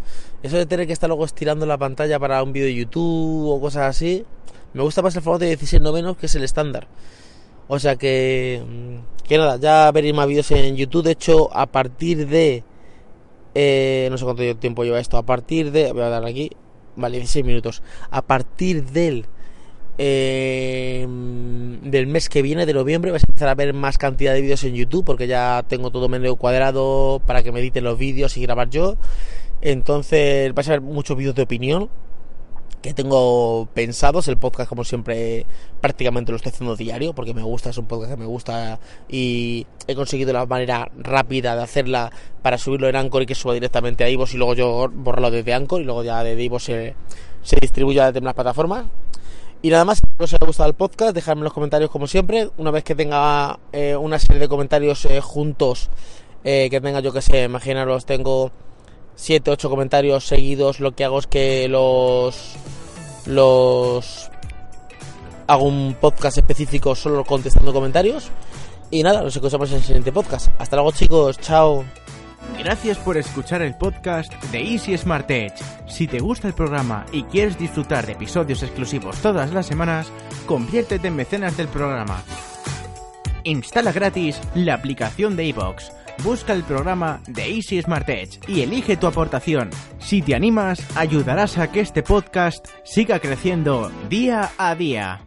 eso 0.43 0.57
de 0.57 0.65
tener 0.65 0.85
que 0.85 0.93
estar 0.93 1.09
luego 1.09 1.25
estirando 1.25 1.65
la 1.65 1.77
pantalla 1.77 2.19
para 2.19 2.43
un 2.43 2.51
vídeo 2.53 2.67
de 2.67 2.75
YouTube 2.75 3.49
o 3.49 3.61
cosas 3.61 3.83
así, 3.83 4.25
me 4.73 4.83
gusta 4.83 5.01
más 5.01 5.15
el 5.15 5.21
formato 5.21 5.45
de 5.45 5.51
16 5.51 5.81
novenos 5.81 6.17
que 6.17 6.25
es 6.25 6.35
el 6.35 6.43
estándar. 6.43 6.87
O 7.67 7.79
sea 7.79 7.95
que, 7.95 8.61
mm, 8.67 9.23
que 9.27 9.37
nada, 9.37 9.57
ya 9.57 9.91
veréis 9.91 10.13
más 10.13 10.27
vídeos 10.27 10.51
en 10.51 10.75
YouTube. 10.75 11.03
De 11.03 11.11
hecho, 11.11 11.49
a 11.55 11.65
partir 11.65 12.27
de, 12.27 12.63
eh, 13.55 14.07
no 14.11 14.17
sé 14.17 14.25
cuánto 14.25 14.55
tiempo 14.57 14.83
lleva 14.83 14.99
esto, 14.99 15.17
a 15.17 15.23
partir 15.23 15.71
de, 15.71 15.91
voy 15.91 16.03
a 16.03 16.09
dar 16.09 16.25
aquí, 16.25 16.51
vale, 16.95 17.17
16 17.17 17.45
minutos. 17.45 17.81
A 18.11 18.21
partir 18.21 18.83
del, 18.85 19.25
eh, 19.97 21.07
del 21.07 22.07
mes 22.07 22.29
que 22.29 22.41
viene, 22.41 22.65
de 22.65 22.73
noviembre, 22.73 23.11
vais 23.11 23.23
a 23.23 23.27
empezar 23.27 23.49
a 23.49 23.55
ver 23.55 23.73
más 23.73 23.97
cantidad 23.97 24.33
de 24.33 24.41
vídeos 24.41 24.63
en 24.63 24.75
YouTube 24.75 25.05
porque 25.05 25.27
ya 25.27 25.63
tengo 25.67 25.91
todo 25.91 26.09
medio 26.09 26.35
cuadrado 26.35 27.21
para 27.25 27.43
que 27.43 27.51
me 27.51 27.59
editen 27.59 27.83
los 27.83 27.97
vídeos 27.97 28.35
y 28.37 28.41
grabar 28.41 28.69
yo. 28.69 28.97
Entonces 29.61 30.53
vais 30.53 30.67
a 30.67 30.71
ver 30.71 30.81
muchos 30.81 31.17
vídeos 31.17 31.35
de 31.35 31.43
opinión 31.43 31.89
que 32.85 32.93
tengo 32.93 33.67
pensados. 33.73 34.27
El 34.27 34.37
podcast, 34.37 34.69
como 34.69 34.83
siempre, 34.83 35.47
prácticamente 35.81 36.31
lo 36.31 36.35
estoy 36.35 36.51
haciendo 36.51 36.75
diario 36.75 37.13
porque 37.13 37.33
me 37.33 37.41
gusta, 37.41 37.71
es 37.71 37.77
un 37.79 37.87
podcast 37.87 38.11
que 38.11 38.17
me 38.17 38.27
gusta 38.27 38.79
y 39.09 39.65
he 39.87 39.95
conseguido 39.95 40.33
la 40.33 40.45
manera 40.45 40.91
rápida 40.97 41.55
de 41.55 41.63
hacerla 41.63 42.11
para 42.43 42.59
subirlo 42.59 42.87
en 42.87 42.95
Anchor 42.95 43.23
y 43.23 43.25
que 43.25 43.33
suba 43.33 43.55
directamente 43.55 44.03
a 44.03 44.09
Ivo 44.09 44.25
y 44.31 44.37
luego 44.37 44.53
yo 44.53 44.89
borrarlo 44.93 45.31
desde 45.31 45.53
Anchor 45.53 45.81
y 45.81 45.85
luego 45.85 46.03
ya 46.03 46.23
de 46.23 46.39
Ivo 46.43 46.59
se, 46.59 46.95
se 47.41 47.57
distribuye 47.59 48.01
a 48.01 48.11
las 48.11 48.33
plataformas. 48.35 48.85
Y 49.65 49.71
nada 49.71 49.83
más, 49.83 49.97
si 49.97 50.05
os 50.23 50.31
ha 50.35 50.45
gustado 50.45 50.69
el 50.69 50.75
podcast, 50.75 51.15
dejadme 51.15 51.39
en 51.39 51.45
los 51.45 51.53
comentarios 51.53 51.89
como 51.89 52.05
siempre. 52.05 52.51
Una 52.57 52.69
vez 52.69 52.83
que 52.83 52.93
tenga 52.93 53.57
eh, 53.71 53.95
una 53.95 54.19
serie 54.19 54.39
de 54.39 54.47
comentarios 54.47 55.05
eh, 55.05 55.21
juntos, 55.21 55.89
eh, 56.43 56.67
que 56.69 56.79
tenga 56.79 56.99
yo 56.99 57.11
que 57.11 57.23
sé, 57.23 57.45
imaginaros, 57.45 58.05
tengo 58.05 58.51
7, 59.15 59.49
8 59.49 59.67
comentarios 59.67 60.27
seguidos, 60.27 60.79
lo 60.79 60.91
que 60.91 61.03
hago 61.03 61.17
es 61.17 61.25
que 61.25 61.67
los 61.67 62.53
los 63.25 64.29
hago 65.47 65.63
un 65.63 65.97
podcast 65.99 66.37
específico 66.37 66.93
solo 66.93 67.23
contestando 67.23 67.73
comentarios. 67.73 68.29
Y 68.91 69.01
nada, 69.01 69.23
nos 69.23 69.35
escuchamos 69.35 69.71
en 69.71 69.77
el 69.77 69.83
siguiente 69.83 70.11
podcast. 70.11 70.49
Hasta 70.59 70.75
luego 70.75 70.91
chicos, 70.91 71.39
chao. 71.39 71.83
Gracias 72.57 72.97
por 72.97 73.17
escuchar 73.17 73.61
el 73.61 73.75
podcast 73.75 74.33
de 74.45 74.59
Easy 74.61 74.97
Smart 74.97 75.29
Edge. 75.29 75.55
Si 75.87 76.07
te 76.07 76.19
gusta 76.19 76.47
el 76.47 76.53
programa 76.53 77.05
y 77.11 77.23
quieres 77.23 77.57
disfrutar 77.57 78.05
de 78.05 78.13
episodios 78.13 78.63
exclusivos 78.63 79.17
todas 79.21 79.51
las 79.51 79.65
semanas, 79.65 80.11
conviértete 80.45 81.07
en 81.07 81.15
mecenas 81.15 81.57
del 81.57 81.67
programa. 81.67 82.23
Instala 83.43 83.91
gratis 83.91 84.41
la 84.55 84.73
aplicación 84.73 85.35
de 85.35 85.45
iVoox. 85.45 85.91
Busca 86.23 86.53
el 86.53 86.63
programa 86.63 87.21
de 87.27 87.55
Easy 87.55 87.81
Smart 87.81 88.07
Edge 88.09 88.39
y 88.47 88.61
elige 88.61 88.97
tu 88.97 89.05
aportación. 89.05 89.69
Si 89.99 90.21
te 90.21 90.33
animas, 90.33 90.79
ayudarás 90.95 91.57
a 91.57 91.71
que 91.71 91.81
este 91.81 92.03
podcast 92.03 92.67
siga 92.83 93.19
creciendo 93.19 93.91
día 94.09 94.51
a 94.57 94.75
día. 94.75 95.21